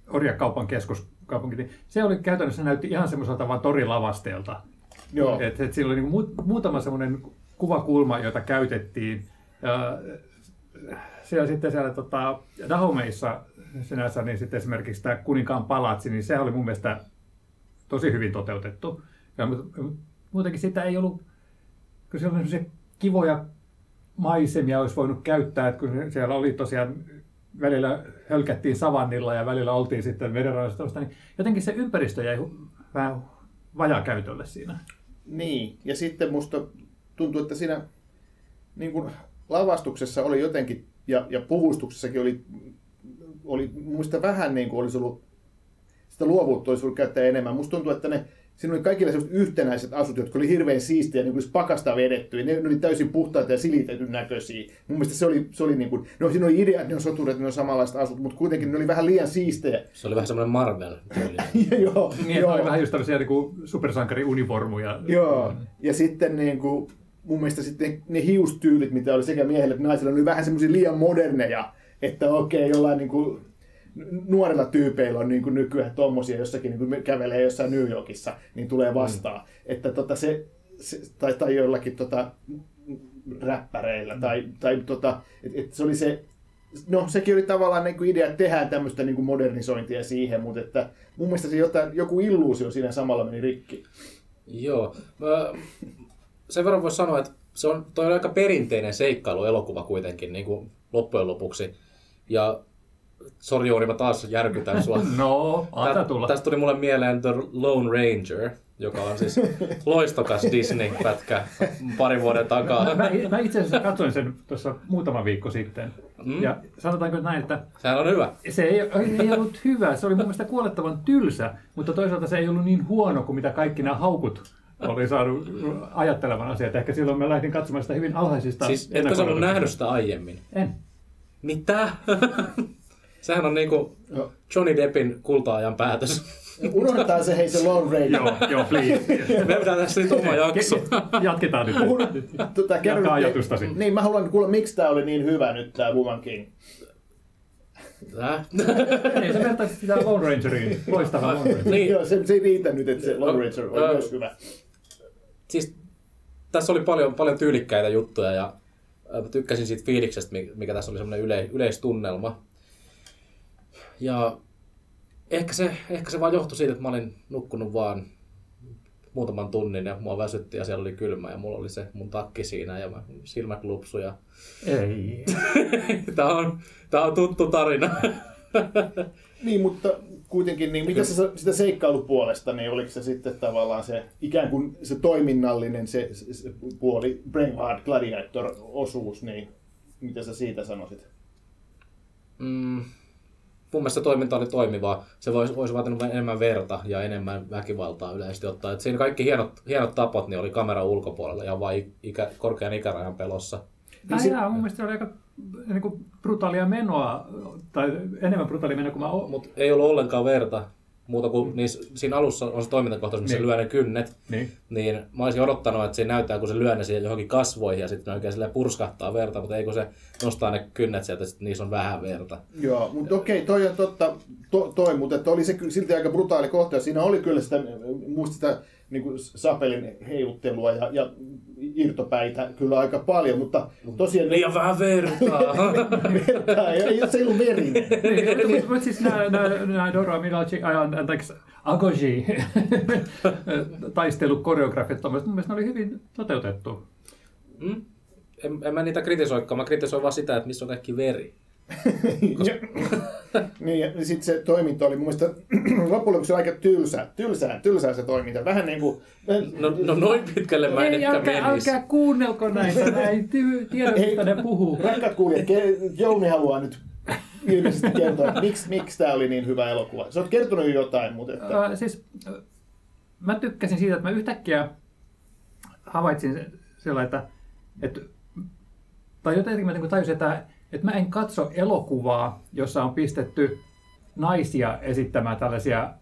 Orjakaupan 0.08 0.66
keskuskaupunki, 0.66 1.56
niin 1.56 1.70
se 1.88 2.04
oli 2.04 2.16
käytännössä 2.16 2.64
näytti 2.64 2.88
ihan 2.88 3.08
semmoiselta 3.08 3.48
vaan 3.48 3.60
torilavasteelta. 3.60 4.60
Joo. 5.12 5.40
Et, 5.40 5.60
et 5.60 5.72
siinä 5.72 5.90
oli 5.90 6.00
niin 6.00 6.26
muutama 6.44 6.80
semmoinen 6.80 7.22
kuvakulma, 7.58 8.18
jota 8.18 8.40
käytettiin, 8.40 9.28
ja 9.62 9.98
siellä 11.22 11.46
sitten 11.46 11.72
siellä 11.72 11.90
tota, 11.90 12.40
Dahomeissa 12.68 13.40
sinänsä, 13.80 14.22
niin 14.22 14.38
sitten 14.38 14.58
esimerkiksi 14.58 15.02
tämä 15.02 15.16
kuninkaan 15.16 15.64
palatsi, 15.64 16.10
niin 16.10 16.22
se 16.22 16.38
oli 16.38 16.50
mun 16.50 16.64
mielestä 16.64 17.00
tosi 17.88 18.12
hyvin 18.12 18.32
toteutettu. 18.32 19.02
Ja, 19.38 19.48
muutenkin 20.32 20.60
sitä 20.60 20.82
ei 20.82 20.96
ollut, 20.96 21.22
kun 22.10 22.20
siellä 22.20 22.38
oli 22.38 22.70
kivoja 22.98 23.44
maisemia 24.16 24.80
olisi 24.80 24.96
voinut 24.96 25.22
käyttää, 25.22 25.68
että 25.68 25.80
kun 25.80 25.90
siellä 26.12 26.34
oli 26.34 26.52
tosiaan 26.52 26.94
välillä 27.60 28.04
hölkättiin 28.30 28.76
savannilla 28.76 29.34
ja 29.34 29.46
välillä 29.46 29.72
oltiin 29.72 30.02
sitten 30.02 30.34
vedenrannassa, 30.34 31.00
niin 31.00 31.10
jotenkin 31.38 31.62
se 31.62 31.72
ympäristö 31.72 32.24
jäi 32.24 32.38
vähän 32.94 33.22
vajakäytölle 33.78 34.46
siinä. 34.46 34.78
Niin, 35.26 35.78
ja 35.84 35.96
sitten 35.96 36.32
musta 36.32 36.60
tuntuu, 37.16 37.42
että 37.42 37.54
siinä 37.54 37.80
niin 38.76 38.92
kuin 38.92 39.10
lavastuksessa 39.48 40.24
oli 40.24 40.40
jotenkin, 40.40 40.86
ja, 41.06 41.26
ja 41.30 41.40
puvustuksessakin 41.40 42.20
oli, 42.20 42.40
oli 43.44 43.70
muista 43.84 44.22
vähän 44.22 44.54
niin 44.54 44.68
kuin 44.68 44.80
olisi 44.80 44.98
ollut, 44.98 45.22
sitä 46.08 46.24
luovuutta 46.26 46.70
olisi 46.70 46.86
ollut 46.86 46.96
käyttää 46.96 47.24
enemmän. 47.24 47.56
Musta 47.56 47.70
tuntuu, 47.70 47.92
että 47.92 48.08
ne, 48.08 48.24
siinä 48.56 48.74
oli 48.74 48.82
kaikille 48.82 49.12
sellaiset 49.12 49.36
yhtenäiset 49.36 49.92
asut, 49.92 50.16
jotka 50.16 50.38
oli 50.38 50.48
hirveän 50.48 50.80
siistiä, 50.80 51.22
niin 51.22 51.32
kuin 51.32 51.44
pakasta 51.52 51.96
vedetty, 51.96 52.38
ja 52.38 52.44
ne, 52.44 52.60
ne 52.60 52.68
oli 52.68 52.76
täysin 52.76 53.08
puhtaita 53.08 53.52
ja 53.52 53.58
silitetyn 53.58 54.12
näköisiä. 54.12 54.72
Mun 54.88 54.98
mielestä 54.98 55.14
se 55.14 55.26
oli, 55.26 55.48
se 55.50 55.64
oli 55.64 55.76
niin 55.76 55.90
kuin, 55.90 56.06
no 56.20 56.30
siinä 56.30 56.46
oli 56.46 56.60
idea, 56.60 56.80
että 56.80 56.88
ne 56.88 56.94
on 56.94 57.00
soturit, 57.00 57.38
ne 57.38 57.46
on 57.46 57.52
samanlaiset 57.52 57.96
asut, 57.96 58.18
mutta 58.18 58.38
kuitenkin 58.38 58.72
ne 58.72 58.76
oli 58.76 58.86
vähän 58.86 59.06
liian 59.06 59.28
siistejä. 59.28 59.82
Se 59.92 60.06
oli 60.06 60.14
vähän 60.14 60.26
semmoinen 60.26 60.52
Marvel. 60.52 60.96
joo, 61.78 62.14
niin, 62.26 62.40
joo. 62.40 62.52
oli 62.52 62.64
vähän 62.64 62.80
just 62.80 62.90
tämmöisiä 62.90 63.18
niin 63.18 63.28
supersankari-uniformuja. 63.64 65.02
Joo, 65.06 65.54
ja 65.80 65.94
sitten 65.94 66.36
niin 66.36 66.58
kuin, 66.58 66.90
mun 67.24 67.38
mielestä 67.38 67.62
sitten 67.62 68.02
ne 68.08 68.24
hiustyylit, 68.24 68.92
mitä 68.92 69.14
oli 69.14 69.22
sekä 69.22 69.44
miehellä 69.44 69.74
että 69.74 69.88
naisilla, 69.88 70.12
oli 70.12 70.24
vähän 70.24 70.44
semmoisia 70.44 70.72
liian 70.72 70.98
moderneja, 70.98 71.72
että 72.02 72.30
okei, 72.30 72.60
okay, 72.60 72.70
jollain 72.70 72.98
niin 72.98 73.08
kuin, 73.08 73.40
nuorilla 74.28 74.64
tyypeillä 74.64 75.20
on 75.20 75.28
niin 75.28 75.42
kuin 75.42 75.54
nykyään 75.54 75.94
tommosia 75.94 76.38
jossakin, 76.38 76.70
niin 76.70 76.88
kuin 76.88 77.02
kävelee 77.02 77.42
jossain 77.42 77.70
New 77.70 77.90
Yorkissa, 77.90 78.36
niin 78.54 78.68
tulee 78.68 78.94
vastaan. 78.94 79.40
Mm. 79.40 79.46
Että 79.66 79.92
tota 79.92 80.16
se, 80.16 80.44
se, 80.76 81.00
tai, 81.18 81.34
tai 81.34 81.56
joillakin 81.56 81.96
tota, 81.96 82.30
räppäreillä, 83.40 84.14
mm. 84.14 84.20
tai, 84.20 84.44
tai 84.60 84.82
tota, 84.86 85.20
et, 85.42 85.52
et 85.54 85.72
se 85.72 85.82
oli 85.82 85.94
se, 85.94 86.24
no 86.88 87.08
sekin 87.08 87.34
oli 87.34 87.42
tavallaan 87.42 87.84
niin 87.84 87.96
kuin 87.96 88.10
idea, 88.10 88.26
että 88.26 88.36
tehdään 88.36 88.68
tämmöistä 88.68 89.02
niin 89.02 89.14
kuin 89.14 89.26
modernisointia 89.26 90.04
siihen, 90.04 90.40
mutta 90.40 90.60
että 90.60 90.88
mun 91.16 91.28
mielestä 91.28 91.48
se 91.48 91.56
jotain, 91.56 91.96
joku 91.96 92.20
illuusio 92.20 92.70
siinä 92.70 92.92
samalla 92.92 93.24
meni 93.24 93.40
rikki. 93.40 93.82
Joo. 94.46 94.96
Mä, 95.18 95.52
sen 96.52 96.64
verran 96.64 96.82
voisi 96.82 96.96
sanoa, 96.96 97.18
että 97.18 97.30
se 97.54 97.68
on, 97.68 97.86
toi 97.94 98.06
on 98.06 98.12
aika 98.12 98.28
perinteinen 98.28 98.94
seikkailuelokuva 98.94 99.82
kuitenkin 99.82 100.32
niin 100.32 100.44
kuin 100.44 100.70
loppujen 100.92 101.26
lopuksi. 101.26 101.74
Ja 102.28 102.60
sori 103.38 103.68
Jouni, 103.68 103.86
mä 103.86 103.94
taas 103.94 104.24
järkytän 104.24 104.82
sua. 104.82 105.00
No, 105.16 105.66
anna 105.72 106.04
tulla. 106.04 106.26
Tästä 106.26 106.44
tuli 106.44 106.56
mulle 106.56 106.74
mieleen 106.74 107.22
The 107.22 107.34
Lone 107.52 107.90
Ranger, 107.90 108.50
joka 108.78 109.02
on 109.02 109.18
siis 109.18 109.40
loistokas 109.86 110.42
Disney-pätkä 110.52 111.44
pari 111.98 112.22
vuoden 112.22 112.46
takaa. 112.46 112.84
Mä, 112.84 112.94
mä, 112.94 113.10
mä 113.30 113.38
itse 113.38 113.58
asiassa 113.58 113.80
katsoin 113.80 114.12
sen 114.12 114.34
tuossa 114.46 114.74
muutama 114.88 115.24
viikko 115.24 115.50
sitten. 115.50 115.94
Mm. 116.24 116.42
Ja 116.42 116.56
sanotaanko 116.78 117.20
näin, 117.20 117.40
että... 117.40 117.62
Sehän 117.78 117.98
on 117.98 118.10
hyvä. 118.10 118.32
Se 118.48 118.62
ei, 118.62 118.80
ei 119.18 119.32
ollut 119.32 119.64
hyvä. 119.64 119.96
Se 119.96 120.06
oli 120.06 120.14
mun 120.14 120.24
mielestä 120.24 120.44
kuolettavan 120.44 120.98
tylsä, 121.04 121.54
mutta 121.74 121.92
toisaalta 121.92 122.26
se 122.26 122.38
ei 122.38 122.48
ollut 122.48 122.64
niin 122.64 122.88
huono 122.88 123.22
kuin 123.22 123.36
mitä 123.36 123.50
kaikki 123.50 123.82
nämä 123.82 123.96
haukut 123.96 124.54
oli 124.82 125.08
saanut 125.08 125.48
ajattelevan 125.94 126.50
asiat. 126.50 126.74
Ehkä 126.74 126.92
silloin 126.92 127.18
mä 127.18 127.28
lähdin 127.28 127.52
katsomaan 127.52 127.82
sitä 127.84 127.94
hyvin 127.94 128.16
alhaisista 128.16 128.66
Siis 128.66 128.90
etkö 128.92 129.14
sä 129.14 129.24
nähnyt 129.24 129.70
sitä 129.70 129.88
aiemmin? 129.88 130.38
En. 130.52 130.74
Mitä? 131.42 131.88
Sehän 133.20 133.46
on 133.46 133.54
niinku 133.54 133.96
Johnny 134.54 134.76
Deppin 134.76 135.18
kulta-ajan 135.22 135.74
päätös. 135.74 136.24
Unohdetaan 136.72 137.24
se 137.24 137.36
hei 137.36 137.48
se 137.48 137.68
Long 137.68 137.92
Ranger. 137.92 138.10
joo, 138.12 138.32
joo, 138.50 138.64
please. 138.64 139.00
Me 139.48 139.54
pitää 139.54 139.76
tässä 139.76 140.00
nyt 140.00 140.12
oma 140.12 140.34
jakso. 140.34 140.76
Jatketaan 141.22 141.66
nyt. 141.66 141.76
Tota, 142.54 142.76
Jatka 142.82 143.14
ajatustasi. 143.14 143.66
Niin, 143.74 143.94
mä 143.94 144.02
haluan 144.02 144.30
kuulla, 144.30 144.48
miksi 144.48 144.76
tää 144.76 144.88
oli 144.88 145.04
niin 145.04 145.24
hyvä 145.24 145.52
nyt 145.52 145.72
tää 145.72 145.92
Woman 145.92 146.20
King. 146.20 146.46
Tää? 148.16 148.44
Ei, 149.22 149.32
se 149.32 149.38
vertaisi 149.38 149.76
sitä 149.76 149.96
Lone 150.04 150.28
Rangeriin. 150.28 150.80
Loistava 150.86 151.26
Lone 151.26 151.50
Ranger. 151.50 151.64
Niin. 151.64 151.88
Joo, 151.88 152.04
se, 152.04 152.26
se 152.26 152.34
ei 152.34 152.40
riitä 152.40 152.72
nyt, 152.72 152.88
että 152.88 153.04
se 153.04 153.18
Lone 153.18 153.44
Ranger 153.44 153.66
oli 153.70 153.92
myös 153.92 154.12
hyvä 154.12 154.36
siis 155.52 155.74
tässä 156.52 156.72
oli 156.72 156.80
paljon, 156.80 157.14
paljon 157.14 157.38
tyylikkäitä 157.38 157.88
juttuja 157.88 158.32
ja 158.32 158.54
mä 159.22 159.28
tykkäsin 159.28 159.66
siitä 159.66 159.84
fiiliksestä, 159.84 160.36
mikä 160.54 160.74
tässä 160.74 160.90
oli 160.90 160.98
semmoinen 160.98 161.24
yle, 161.24 161.50
yleistunnelma. 161.52 162.42
Ja 164.00 164.38
ehkä 165.30 165.52
se, 165.52 165.76
ehkä 165.90 166.10
se 166.10 166.20
vaan 166.20 166.32
johtui 166.32 166.56
siitä, 166.56 166.72
että 166.72 166.82
mä 166.82 166.88
olin 166.88 167.14
nukkunut 167.30 167.72
vaan 167.72 168.06
muutaman 169.14 169.50
tunnin 169.50 169.86
ja 169.86 169.96
mua 170.00 170.18
väsytti 170.18 170.56
ja 170.56 170.64
siellä 170.64 170.80
oli 170.80 170.92
kylmä 170.92 171.30
ja 171.30 171.38
mulla 171.38 171.58
oli 171.58 171.68
se 171.68 171.88
mun 171.92 172.10
takki 172.10 172.44
siinä 172.44 172.78
ja 172.78 172.90
mä, 172.90 173.02
silmät 173.24 173.64
lupsu 173.64 173.98
ja... 173.98 174.14
Ei. 174.66 175.24
tää, 176.16 176.26
on, 176.26 176.60
tää 176.90 177.02
on 177.02 177.14
tuttu 177.14 177.50
tarina. 177.50 177.90
niin, 179.42 179.60
mutta 179.60 179.88
kuitenkin, 180.28 180.72
niin 180.72 180.86
mitä 180.86 181.04
se, 181.04 181.30
sitä 181.34 181.52
seikkailupuolesta, 181.52 182.52
niin 182.52 182.70
oliko 182.70 182.90
se 182.90 183.02
sitten 183.02 183.38
tavallaan 183.38 183.84
se 183.84 184.04
ikään 184.20 184.50
kuin 184.50 184.76
se 184.82 185.00
toiminnallinen 185.00 185.86
se, 185.86 186.08
se, 186.12 186.34
se 186.34 186.54
puoli, 186.80 187.22
Braveheart 187.30 187.84
Gladiator-osuus, 187.84 189.22
niin 189.22 189.48
mitä 190.00 190.22
sä 190.22 190.34
siitä 190.34 190.64
sanoisit? 190.64 191.06
Mm. 192.38 192.84
mun 193.72 193.82
mielestä 193.82 194.00
se 194.00 194.04
toiminta 194.04 194.36
oli 194.36 194.46
toimivaa. 194.46 195.04
Se 195.20 195.32
voisi, 195.32 195.54
olisi 195.56 195.74
vaatinut 195.74 196.02
enemmän 196.02 196.38
verta 196.38 196.80
ja 196.84 197.02
enemmän 197.02 197.50
väkivaltaa 197.50 198.12
yleisesti 198.12 198.46
ottaen. 198.46 198.74
Et 198.74 198.80
siinä 198.80 198.98
kaikki 198.98 199.24
hienot, 199.24 199.62
hienot 199.68 199.94
tapot 199.94 200.28
niin 200.28 200.40
oli 200.40 200.50
kameran 200.50 200.86
ulkopuolella 200.86 201.44
ja 201.44 201.60
vain 201.60 201.94
ikä, 202.02 202.30
korkean 202.38 202.72
ikärajan 202.72 203.14
pelossa. 203.14 203.64
Tämä 204.08 204.20
sit- 204.20 204.32
jää 204.32 204.48
mun 204.48 204.58
mielestä 204.58 204.76
se 204.76 204.82
oli 204.82 204.92
aika 204.92 205.10
niin 205.66 205.82
kuin 205.82 206.04
brutaalia 206.22 206.66
menoa, 206.66 207.26
tai 207.72 207.92
enemmän 208.20 208.46
brutaalia 208.46 208.76
menoa 208.76 208.92
kuin 208.92 209.02
mä 209.02 209.10
o- 209.10 209.28
Mutta 209.28 209.48
ei 209.56 209.72
ollut 209.72 209.90
ollenkaan 209.90 210.24
verta, 210.24 210.64
muuta 211.06 211.28
kuin 211.28 211.56
niissä, 211.56 211.80
siinä 211.94 212.16
alussa 212.16 212.46
on 212.46 212.62
se 212.64 212.70
toimintakohtaus, 212.70 213.22
missä 213.22 213.36
Niin. 213.36 213.42
niin. 213.42 213.48
lyö 213.56 213.56
ne 213.64 213.68
kynnet. 213.68 214.16
Niin. 214.30 214.52
Niin 214.70 214.98
mä 215.18 215.24
olisin 215.24 215.42
odottanut, 215.42 215.84
että 215.84 215.96
se 215.96 216.04
näyttää, 216.04 216.38
kun 216.38 216.48
se 216.48 216.58
lyö 216.58 216.74
ne 216.74 216.84
siihen 216.84 217.02
johonkin 217.02 217.28
kasvoihin 217.28 217.80
ja 217.82 217.88
sitten 217.88 218.12
ne 218.12 218.14
oikein 218.14 218.32
silleen 218.32 218.50
purskahtaa 218.50 219.14
verta, 219.14 219.40
mutta 219.40 219.56
ei 219.56 219.64
kun 219.64 219.74
se 219.74 219.86
nostaa 220.24 220.50
ne 220.50 220.66
kynnet 220.74 221.04
sieltä, 221.04 221.24
sitten 221.24 221.44
niissä 221.44 221.64
on 221.64 221.70
vähän 221.70 222.02
verta. 222.02 222.38
Joo, 222.60 222.90
mutta 222.92 223.14
okei, 223.14 223.42
toi 223.42 223.66
on 223.66 223.76
totta, 223.76 224.12
to, 224.50 224.72
toi, 224.74 224.96
mutta 224.96 225.16
että 225.16 225.30
oli 225.30 225.44
se 225.44 225.58
silti 225.68 225.94
aika 225.94 226.10
brutaali 226.10 226.48
kohta. 226.48 226.80
Siinä 226.80 227.02
oli 227.02 227.18
kyllä 227.20 227.40
sitä, 227.40 227.56
muista 228.08 228.34
sitä 228.34 228.58
niin 228.92 229.02
kuin 229.02 229.18
sapelin 229.18 229.96
heiluttelua 230.08 230.72
ja, 230.72 230.88
ja 230.92 231.12
irtopäitä 231.56 232.50
kyllä 232.58 232.78
aika 232.78 232.98
paljon, 232.98 233.38
mutta 233.38 233.70
tosiaan 233.96 234.30
Liian 234.30 234.54
vähän 234.54 234.78
vertaa! 234.78 235.72
vertaa, 236.26 236.72
ei, 236.72 236.82
ei 236.82 237.08
se 237.10 237.22
ollut 237.22 237.38
verinen. 237.38 237.84
Niin, 238.46 238.68
mutta 238.68 238.84
siis 238.84 239.00
nämä, 239.00 239.92
Dora 239.92 240.20
an- 240.80 240.98
anteeksi, 240.98 241.32
Agoji 241.64 242.26
taistelukoreografiat, 243.94 245.02
mun 245.02 245.12
mielestä 245.12 245.52
ne 245.52 245.54
oli 245.54 245.64
hyvin 245.64 246.00
toteutettu. 246.16 246.82
mm? 247.58 247.82
en, 248.44 248.58
en, 248.62 248.74
mä 248.74 248.82
niitä 248.82 249.02
kritisoikaan, 249.02 249.58
mä 249.58 249.64
kritisoin 249.64 250.02
vaan 250.02 250.12
sitä, 250.12 250.36
että 250.36 250.46
missä 250.46 250.64
on 250.64 250.68
kaikki 250.68 250.96
veri. 250.96 251.34
niin, 253.60 253.80
ja 253.80 254.04
sitten 254.04 254.22
se 254.22 254.42
toiminta 254.44 254.86
oli 254.86 254.96
mun 254.96 255.06
mielestä 255.06 255.24
loppujen 255.90 256.12
lopuksi 256.14 256.32
aika 256.32 256.52
tylsää, 256.52 257.06
tylsää, 257.16 257.60
tylsää 257.60 257.92
se 257.92 258.02
toiminta. 258.02 258.44
Vähän 258.44 258.66
niin 258.66 258.80
kuin... 258.80 259.00
No, 259.58 259.70
no 259.84 259.94
noin 259.94 260.24
pitkälle 260.34 260.68
mä 260.68 260.84
en 260.86 260.94
Ei, 260.94 261.04
ehkä 261.04 261.16
älkää, 261.16 261.48
menisi. 261.48 261.70
älkää 261.70 261.86
kuunnelko 261.88 262.48
näitä, 262.48 262.90
näin 263.00 263.28
ty- 263.28 263.66
tiedä, 263.70 263.90
Ei. 263.90 264.06
mistä 264.06 264.24
ne 264.24 264.42
puhuu. 264.42 264.78
Rakkaat 264.84 265.14
kuulijat, 265.14 265.46
Ke- 265.48 265.92
Jouni 266.00 266.28
haluaa 266.28 266.60
nyt 266.60 266.78
ilmeisesti 267.48 267.90
kertoa, 267.90 268.28
että 268.28 268.40
miksi, 268.40 268.68
miksi 268.68 268.98
tämä 268.98 269.12
oli 269.12 269.28
niin 269.28 269.46
hyvä 269.46 269.70
elokuva. 269.70 270.06
Sä 270.10 270.20
oot 270.20 270.28
kertonut 270.28 270.64
jo 270.64 270.70
jotain, 270.70 271.14
mutta... 271.14 271.32
Että... 271.32 271.64
Äh, 271.64 271.70
siis, 271.74 272.04
äh, 272.28 272.34
mä 273.20 273.34
tykkäsin 273.34 273.78
siitä, 273.78 273.94
että 273.96 274.08
mä 274.08 274.16
yhtäkkiä 274.16 274.68
havaitsin 275.82 276.32
se- 276.32 276.46
sillä, 276.78 277.02
että, 277.02 277.26
että 277.82 278.00
tai 279.22 279.36
jotenkin 279.36 279.66
mä 279.66 279.72
niin 279.72 279.80
kuin 279.80 279.90
tajusin, 279.90 280.12
että, 280.12 280.42
että 280.72 280.86
mä 280.86 280.90
en 280.90 281.10
katso 281.10 281.50
elokuvaa, 281.54 282.42
jossa 282.52 282.84
on 282.84 282.94
pistetty 282.94 283.58
naisia 284.16 284.78
esittämään 284.78 285.36
tällaisia 285.36 285.94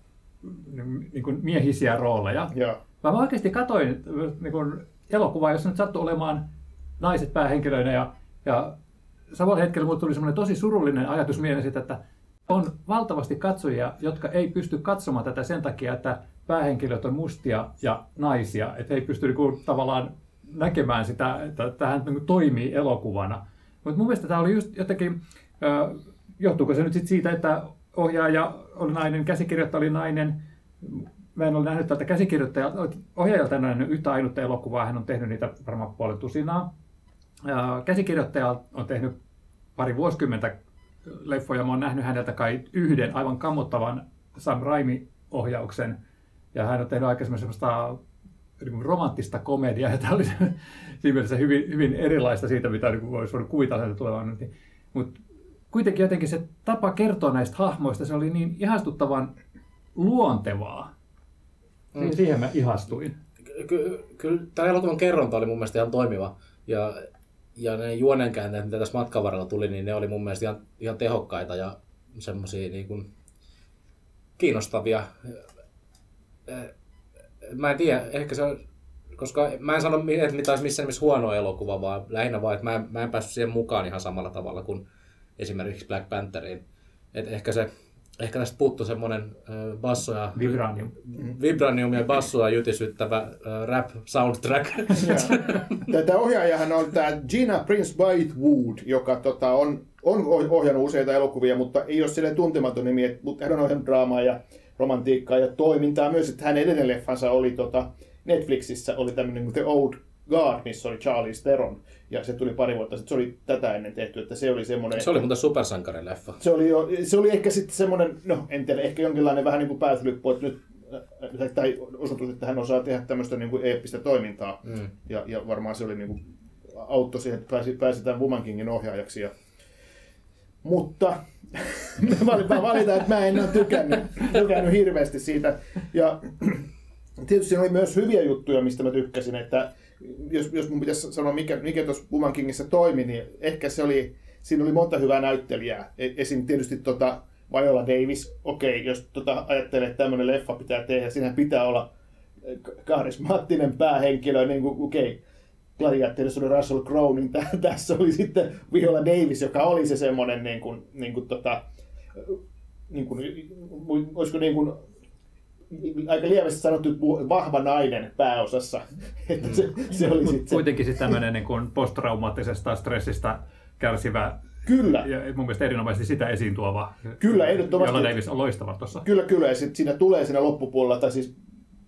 niin 1.13 1.23
kuin 1.23 1.39
miehisiä 1.43 1.97
rooleja. 1.97 2.51
Joo. 2.55 2.77
Vaan 3.03 3.15
mä 3.15 3.21
oikeasti 3.21 3.51
katsoin 3.51 4.05
niin 4.41 4.53
kuin 4.53 4.81
elokuvaa, 5.11 5.53
jossa 5.53 5.69
nyt 5.69 5.77
sattui 5.77 6.03
olemaan 6.03 6.45
naiset 7.01 7.33
päähenkilöinä 7.33 7.93
ja, 7.93 8.13
ja 8.47 8.77
samalla 9.33 9.61
hetkellä 9.61 9.87
mulle 9.87 10.01
tuli 10.01 10.15
semmoinen 10.15 10.35
tosi 10.35 10.57
surullinen 10.57 11.09
ajatus 11.09 11.41
mieleen 11.41 11.63
siitä, 11.63 11.81
että 11.81 12.01
on 12.49 12.73
valtavasti 12.89 13.37
katsojia, 13.37 13.93
jotka 14.01 14.29
ei 14.29 14.49
pysty 14.49 14.79
katsomaan 14.79 15.25
tätä 15.25 15.43
sen 15.43 15.63
takia, 15.63 15.95
että 15.95 16.19
päähenkilöt 16.47 17.05
on 17.05 17.15
mustia 17.15 17.69
ja 17.83 18.05
naisia, 18.19 18.77
että 18.77 18.95
he 18.95 19.01
ei 19.01 19.07
pysty 19.07 19.27
niin 19.27 19.37
kuin, 19.37 19.65
tavallaan 19.65 20.11
näkemään 20.55 21.05
sitä, 21.05 21.45
että 21.45 21.71
tähän 21.71 22.03
niin 22.05 22.27
toimii 22.27 22.75
elokuvana. 22.75 23.47
Mutta 23.85 23.99
mun 23.99 24.07
mielestä 24.07 24.29
tämä 24.29 24.41
oli 24.41 24.55
just 24.55 24.77
jotenkin, 24.77 25.21
johtuuko 26.39 26.75
se 26.75 26.83
nyt 26.83 26.93
sit 26.93 27.07
siitä, 27.07 27.31
että 27.31 27.63
ohjaaja 27.97 28.55
oli 28.75 28.93
nainen, 28.93 29.25
käsikirjoittaja 29.25 29.79
oli 29.79 29.91
nainen, 29.91 30.43
mä 31.35 31.45
en 31.45 31.57
ole 31.57 31.65
nähnyt 31.65 31.87
tältä 31.87 32.05
käsikirjoittajalta, 32.05 32.97
ohjaajalta 33.17 33.57
en 33.57 33.63
nähnyt 33.63 33.91
yhtä 33.91 34.13
ainutta 34.13 34.43
elokuvaa, 34.43 34.87
hän 34.87 34.97
on 34.97 35.07
tehnyt 35.07 35.29
niitä 35.29 35.53
varmaan 35.67 35.95
puolen 35.95 36.19
tusinaa. 36.19 36.75
Ja 37.45 37.83
Käsikirjoittaja 37.85 38.61
on 38.75 38.87
tehnyt 38.87 39.23
pari 39.77 39.97
vuosikymmentä 39.97 40.57
leffoja, 41.21 41.65
mä 41.65 41.71
oon 41.71 41.81
nähnyt 41.81 42.05
häneltä 42.05 42.33
kai 42.33 42.61
yhden 42.73 43.17
aivan 43.17 43.39
kammottavan 43.39 44.07
Sam 44.39 44.63
Raimi-ohjauksen, 44.63 45.99
ja 46.55 46.67
hän 46.67 46.81
on 46.81 46.87
tehnyt 46.87 47.09
aikaisemmin 47.09 47.39
semmoista 47.39 47.97
romanttista 48.83 49.39
komediaa, 49.39 49.91
ja 49.91 49.99
tämä 49.99 50.15
oli 50.15 50.25
siinä 51.01 51.15
mielessä 51.15 51.37
hyvin, 51.37 51.69
hyvin 51.69 51.95
erilaista 51.95 52.49
siitä, 52.49 52.69
mitä 52.69 52.91
niin 52.91 53.15
olisi 53.15 53.33
voinut 53.33 53.51
kuvitella 53.51 53.95
tulevan. 53.95 54.39
Mutta 54.93 55.21
kuitenkin 55.71 56.03
jotenkin 56.03 56.29
se 56.29 56.43
tapa 56.65 56.93
kertoa 56.93 57.33
näistä 57.33 57.57
hahmoista, 57.57 58.05
se 58.05 58.15
oli 58.15 58.31
niin 58.31 58.57
ihastuttavan 58.59 59.35
luontevaa. 59.95 60.95
Mm. 61.95 62.13
Siihen 62.13 62.41
mä 62.41 62.51
ihastuin. 62.55 63.17
Ky- 63.67 64.05
kyllä 64.19 64.43
tämä 64.55 64.69
elokuvan 64.69 64.97
kerronta 64.97 65.37
oli 65.37 65.47
mun 65.47 65.59
mielestä 65.59 65.79
ihan 65.79 65.91
toimiva. 65.91 66.37
Ja, 66.67 66.95
ja 67.57 67.77
ne 67.77 67.95
juonenkäänteet, 67.95 68.65
mitä 68.65 68.79
tässä 68.79 68.99
matkan 68.99 69.23
varrella 69.23 69.47
tuli, 69.47 69.69
niin 69.69 69.85
ne 69.85 69.95
oli 69.95 70.07
mun 70.07 70.25
mielestä 70.25 70.45
ihan, 70.45 70.61
ihan 70.81 70.99
tehokkaita 70.99 71.57
ja 71.57 71.77
semmoisia 72.19 72.69
niin 72.69 72.89
kuin 72.89 73.11
kiinnostavia. 74.39 75.05
Mä 77.53 77.71
en 77.71 77.77
tiedä, 77.77 78.01
ehkä 78.13 78.35
se 78.35 78.43
on, 78.43 78.61
koska 79.21 79.51
mä 79.59 79.75
en 79.75 79.83
sano, 79.83 80.05
että 80.09 80.37
mitä 80.37 80.53
olisi 80.53 80.63
missään 80.63 80.85
nimessä 80.85 81.01
huono 81.01 81.33
elokuva, 81.33 81.81
vaan 81.81 82.05
lähinnä 82.09 82.43
vaan, 82.43 82.55
että 82.55 82.65
mä 82.65 82.75
en, 82.75 82.87
mä 82.91 83.03
en 83.03 83.11
päässyt 83.11 83.35
siihen 83.35 83.51
mukaan 83.51 83.87
ihan 83.87 84.01
samalla 84.01 84.31
tavalla 84.31 84.63
kuin 84.63 84.87
esimerkiksi 85.39 85.87
Black 85.87 86.09
Pantheriin. 86.09 86.65
Et 87.15 87.29
ehkä 87.29 87.53
se, 87.53 87.71
ehkä 88.21 88.39
tästä 88.39 88.59
puuttuu 88.59 88.87
semmoinen 88.87 89.23
äh, 89.23 89.79
basso 89.81 90.15
ja 90.15 90.33
Vibranium. 90.39 90.91
Vibranium 91.41 91.93
ja 91.93 92.05
bassoa 92.05 92.51
jytisyttävä 92.51 93.19
äh, 93.19 93.31
rap 93.67 93.91
soundtrack. 94.05 94.71
Tätä 95.93 96.19
ohjaajahan 96.19 96.73
on 96.73 96.93
tämä 96.93 97.21
Gina 97.29 97.59
Prince 97.59 97.95
Whitewood, 97.99 98.79
joka 98.87 99.17
tota, 99.17 99.53
on, 99.53 99.87
on 100.03 100.27
ohjannut 100.51 100.85
useita 100.85 101.13
elokuvia, 101.13 101.57
mutta 101.57 101.85
ei 101.85 102.03
ole 102.03 102.11
silleen 102.11 102.37
tuntematon 102.37 102.85
nimi, 102.85 103.19
mutta 103.23 103.45
hän 103.45 103.53
on 103.53 103.61
ohjannut 103.61 103.87
draamaa 103.87 104.23
ja 104.23 104.41
romantiikkaa 104.79 105.39
ja 105.39 105.49
toimintaa 105.49 106.13
myös, 106.13 106.31
että 106.31 106.45
hänen 106.45 106.63
edellinen 106.63 106.89
leffansa 106.89 107.31
oli 107.31 107.51
tota, 107.51 107.91
Netflixissä, 108.31 108.97
oli 108.97 109.13
tämmöinen 109.13 109.45
kuin 109.45 109.55
The 109.55 109.65
Old 109.65 109.95
Guard, 110.31 110.61
missä 110.65 110.89
oli 110.89 110.99
Charlie 110.99 111.33
Theron, 111.43 111.81
ja 112.11 112.25
se 112.25 112.33
tuli 112.33 112.55
pari 112.55 112.77
vuotta 112.77 112.97
sitten, 112.97 113.09
se 113.09 113.15
oli 113.15 113.39
tätä 113.47 113.75
ennen 113.75 113.93
tehty, 113.93 114.21
että 114.21 114.35
se 114.35 114.51
oli 114.51 114.65
semmoinen... 114.65 115.01
Se 115.01 115.11
oli 115.11 115.19
muuten 115.19 115.37
supersankarileffa. 115.37 116.35
se 116.39 116.51
oli, 116.51 116.69
jo, 116.69 116.89
se 117.05 117.19
oli 117.19 117.31
ehkä 117.31 117.51
sitten 117.51 117.75
semmoinen, 117.75 118.21
no 118.25 118.47
en 118.49 118.67
tiedä, 118.67 118.83
ehkä 118.83 119.03
jonkinlainen 119.03 119.45
vähän 119.45 119.59
niin 119.59 119.69
kuin 119.69 119.79
pääsylippu, 119.79 120.31
että 120.31 120.47
nyt 120.47 120.61
äh, 121.41 121.53
tai 121.55 121.79
osoitus, 121.99 122.31
että 122.31 122.47
hän 122.47 122.59
osaa 122.59 122.83
tehdä 122.83 123.05
tämmöistä 123.07 123.37
niin 123.37 123.51
kuin 123.51 123.65
eeppistä 123.65 123.99
toimintaa. 123.99 124.61
Mm. 124.65 124.89
Ja, 125.09 125.25
ja 125.27 125.47
varmaan 125.47 125.75
se 125.75 125.85
oli 125.85 125.95
niin 125.95 126.09
kuin, 126.09 126.25
auttoi 126.77 127.21
siihen, 127.21 127.41
että 127.41 127.51
pääsi, 127.51 127.73
pääsi 127.73 128.05
tämän 128.05 128.21
Woman 128.21 128.43
Kingin 128.43 128.69
ohjaajaksi. 128.69 129.21
Ja, 129.21 129.31
mutta 130.63 131.17
mä 132.49 132.63
valitan, 132.63 132.97
että 132.97 133.09
mä 133.09 133.27
en 133.27 133.39
ole 133.39 133.47
tykännyt, 133.47 134.01
tykännyt 134.33 134.73
hirveästi 134.73 135.19
siitä. 135.19 135.59
Ja 135.95 136.21
tietysti 137.27 137.49
siinä 137.49 137.63
oli 137.63 137.71
myös 137.71 137.97
hyviä 137.97 138.23
juttuja, 138.23 138.63
mistä 138.63 138.83
mä 138.83 138.91
tykkäsin, 138.91 139.35
että 139.35 139.73
jos, 140.31 140.53
jos 140.53 140.69
mun 140.69 140.81
pitäisi 140.81 141.13
sanoa, 141.13 141.33
mikä, 141.33 141.57
mikä 141.57 141.85
tuossa 141.85 142.05
Woman 142.13 142.33
Kingissä 142.33 142.65
toimi, 142.65 143.05
niin 143.05 143.23
ehkä 143.41 143.69
se 143.69 143.83
oli, 143.83 144.15
siinä 144.43 144.65
oli 144.65 144.73
monta 144.73 144.99
hyvää 144.99 145.21
näyttelijää. 145.21 145.93
E- 145.99 146.15
Esim. 146.17 146.47
tietysti 146.47 146.77
tota 146.77 147.23
Viola 147.53 147.83
Davis, 147.83 148.35
okei, 148.45 148.85
jos 148.85 149.09
tota 149.13 149.45
ajattelee, 149.49 149.89
että 149.89 150.05
tämmöinen 150.05 150.27
leffa 150.27 150.55
pitää 150.55 150.83
tehdä, 150.83 151.11
siinä 151.11 151.33
pitää 151.33 151.65
olla 151.65 151.93
karismaattinen 152.85 153.73
päähenkilö, 153.73 154.47
niin 154.47 154.63
kuin, 154.63 154.77
okei, 154.81 155.23
Gladiatorissa 155.79 156.41
oli 156.41 156.49
Russell 156.49 156.85
Crowe, 156.85 157.21
niin 157.21 157.33
tä- 157.33 157.47
tässä 157.69 157.95
oli 157.95 158.13
sitten 158.13 158.53
Viola 158.73 159.05
Davis, 159.05 159.43
joka 159.43 159.63
oli 159.63 159.87
se 159.87 159.97
semmoinen, 159.97 160.45
niin 160.45 160.61
kuin, 160.61 160.83
niin 160.95 161.13
kuin, 161.13 161.29
tota, 161.29 161.63
niin 162.91 163.07
kuin, 163.07 163.21
olisiko 164.15 164.39
niin 164.39 164.55
kuin, 164.55 164.73
aika 166.09 166.29
lievästi 166.29 166.61
sanottu, 166.61 166.91
että 166.91 167.29
vahva 167.29 167.63
nainen 167.63 168.13
pääosassa. 168.17 168.81
Että 169.29 169.49
se, 169.53 169.69
se 169.91 170.11
oli 170.11 170.27
sitten 170.27 170.49
se. 170.49 170.55
Kuitenkin 170.55 170.87
sitten 170.87 171.07
tämmöinen 171.07 171.33
niin 171.33 171.45
kuin 171.45 171.71
posttraumaattisesta 171.71 172.77
stressistä 172.77 173.39
kärsivä 173.79 174.39
Kyllä, 174.67 175.05
ja 175.07 175.19
mun 175.19 175.47
mielestä 175.47 175.65
erinomaisesti 175.65 176.07
sitä 176.07 176.29
esiin 176.29 176.55
tuova. 176.55 176.95
Kyllä, 177.19 177.47
ehdottomasti. 177.47 177.97
Jolla 177.97 178.09
Davis 178.09 178.29
on 178.29 178.39
loistava 178.39 178.75
tuossa. 178.75 179.01
kyllä, 179.05 179.23
kyllä. 179.23 179.49
Ja 179.49 179.55
sitten 179.55 179.77
siinä 179.77 179.93
tulee 179.93 180.25
siinä 180.25 180.43
loppupuolella, 180.43 181.01
tai 181.01 181.13
siis 181.13 181.37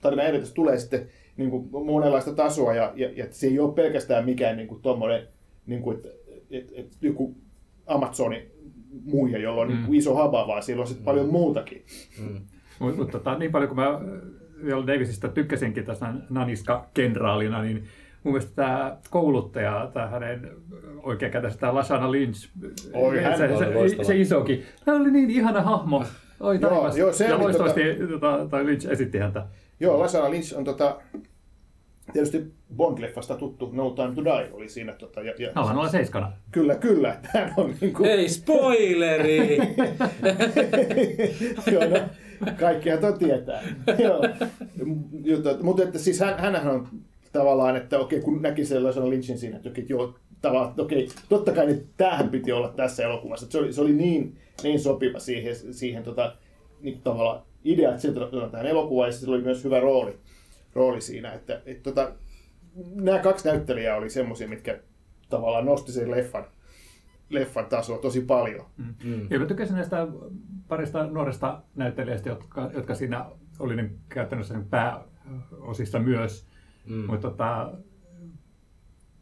tarina 0.00 0.22
edetys 0.22 0.52
tulee 0.52 0.78
sitten 0.78 1.06
niin 1.36 1.50
kuin 1.50 1.68
monenlaista 1.86 2.32
tasoa, 2.32 2.74
ja, 2.74 2.92
ja, 2.96 3.10
ja 3.16 3.26
se 3.30 3.46
ei 3.46 3.58
ole 3.58 3.74
pelkästään 3.74 4.24
mikään 4.24 4.56
niin 4.56 4.68
kuin 4.68 4.82
tommonen, 4.82 5.28
niin 5.66 5.82
kuin, 5.82 5.96
että 5.96 6.08
et, 6.50 6.72
et, 6.74 6.96
joku 7.00 7.36
Amazoni 7.86 8.50
muija, 9.04 9.38
jolla 9.38 9.62
on 9.62 9.68
mm. 9.68 9.74
niin 9.74 9.86
kuin 9.86 9.98
iso 9.98 10.14
haba, 10.14 10.46
vaan 10.46 10.62
siellä 10.62 10.80
on 10.80 10.86
sitten 10.86 11.02
mm. 11.02 11.04
paljon 11.04 11.32
muutakin. 11.32 11.84
Mm. 12.20 12.40
Mutta 12.82 13.00
mut, 13.02 13.10
tota, 13.10 13.38
niin 13.38 13.52
paljon 13.52 13.68
kuin 13.68 13.80
mä 13.80 14.00
Viola 14.64 14.86
Davisista 14.86 15.28
tykkäsinkin 15.28 15.84
tässä 15.84 16.06
Naniska-kenraalina, 16.30 17.62
niin 17.62 17.84
mun 18.22 18.34
mielestä 18.34 18.52
tämä 18.54 18.96
kouluttaja, 19.10 19.90
tämä 19.94 20.06
hänen 20.06 20.50
oikea 21.02 21.30
kätensä, 21.30 21.58
tämä 21.58 21.74
Lashana 21.74 22.12
Lynch, 22.12 22.48
Oi, 22.92 23.22
hän 23.22 23.38
se, 23.38 23.48
oli 23.48 23.58
se, 23.58 23.74
loistava. 23.74 24.04
se, 24.04 24.16
isokin. 24.16 24.64
Hän 24.86 25.00
oli 25.00 25.10
niin 25.10 25.30
ihana 25.30 25.60
hahmo. 25.62 26.04
Oi 26.40 26.58
Joo, 26.60 26.96
joo, 26.96 27.12
se 27.12 27.24
ja 27.24 27.34
oli 27.34 27.42
loistavasti 27.42 27.80
tota, 28.10 28.46
tai 28.50 28.66
Lynch 28.66 28.90
esitti 28.90 29.18
häntä. 29.18 29.46
Joo, 29.80 29.98
Lasana 29.98 30.30
Lynch 30.30 30.58
on 30.58 30.64
tota, 30.64 30.96
tietysti 32.12 32.52
Bond-leffasta 32.76 33.36
tuttu 33.38 33.70
No 33.72 33.90
Time 33.90 34.14
to 34.14 34.24
Die 34.24 34.50
oli 34.52 34.68
siinä. 34.68 34.92
Tota, 34.92 35.20
ja, 35.20 35.34
ja, 35.38 35.50
Hän 35.66 35.78
on 35.78 35.90
seiskana. 35.90 36.32
Kyllä, 36.52 36.74
kyllä. 36.74 37.16
Hän 37.34 37.54
on 37.56 37.74
niin 37.80 37.92
kuin, 37.92 38.10
Ei 38.10 38.28
spoileri! 38.28 39.56
Joo, 41.72 41.88
no, 41.88 41.98
kaikkihan 42.58 42.98
toi 42.98 43.18
tietää. 43.18 43.62
Joo. 44.04 44.22
Mutta 45.62 45.82
että 45.82 45.98
siis 45.98 46.20
hän, 46.20 46.38
hänhän 46.38 46.74
on 46.74 46.88
tavallaan, 47.32 47.76
että 47.76 47.98
okei, 47.98 48.20
kun 48.20 48.42
näki 48.42 48.64
sellaisen 48.64 49.10
Lynchin 49.10 49.38
siinä, 49.38 49.56
että 49.56 49.68
okei, 49.68 49.86
joo, 49.88 50.14
tavallaan, 50.42 50.70
että 50.70 50.82
okei, 50.82 51.08
totta 51.28 51.52
kai 51.52 51.66
niin 51.66 51.88
tämähän 51.96 52.28
piti 52.28 52.52
olla 52.52 52.68
tässä 52.68 53.02
elokuvassa. 53.02 53.46
Se, 53.50 53.58
oli, 53.58 53.72
se 53.72 53.80
oli 53.80 53.92
niin, 53.92 54.38
niin 54.62 54.80
sopiva 54.80 55.18
siihen, 55.18 55.56
siihen 55.74 56.02
tota, 56.02 56.36
niin 56.80 57.00
tavallaan 57.00 57.42
idea, 57.64 57.90
että 57.90 58.02
sieltä 58.02 58.20
otetaan 58.20 58.50
tähän 58.50 58.66
elokuvaan, 58.66 59.08
ja 59.08 59.12
sillä 59.12 59.34
oli 59.34 59.42
myös 59.42 59.64
hyvä 59.64 59.80
rooli, 59.80 60.18
rooli 60.74 61.00
siinä. 61.00 61.32
Että, 61.32 61.62
et, 61.66 61.82
tota, 61.82 62.12
nämä 62.94 63.18
kaksi 63.18 63.48
näyttelijää 63.48 63.96
oli 63.96 64.10
semmoisia, 64.10 64.48
mitkä 64.48 64.78
tavallaan 65.30 65.64
nosti 65.64 65.92
sen 65.92 66.10
leffan, 66.10 66.44
leffan 67.30 67.66
tasoa 67.66 67.98
tosi 67.98 68.20
paljon. 68.20 68.66
Mm. 69.04 69.26
Ja 69.30 69.38
mä 69.38 69.46
tykkäsin 69.46 69.76
näistä 69.76 70.06
parista 70.68 71.06
nuoresta 71.06 71.62
näyttelijästä, 71.74 72.28
jotka, 72.28 72.70
jotka 72.74 72.94
siinä 72.94 73.26
oli 73.58 73.76
niin 73.76 73.98
käytännössä 74.08 74.54
niin 74.54 74.68
pääosissa 74.68 75.98
myös. 75.98 76.46
Mm. 76.88 77.06
Mutta 77.06 77.30
tota, 77.30 77.72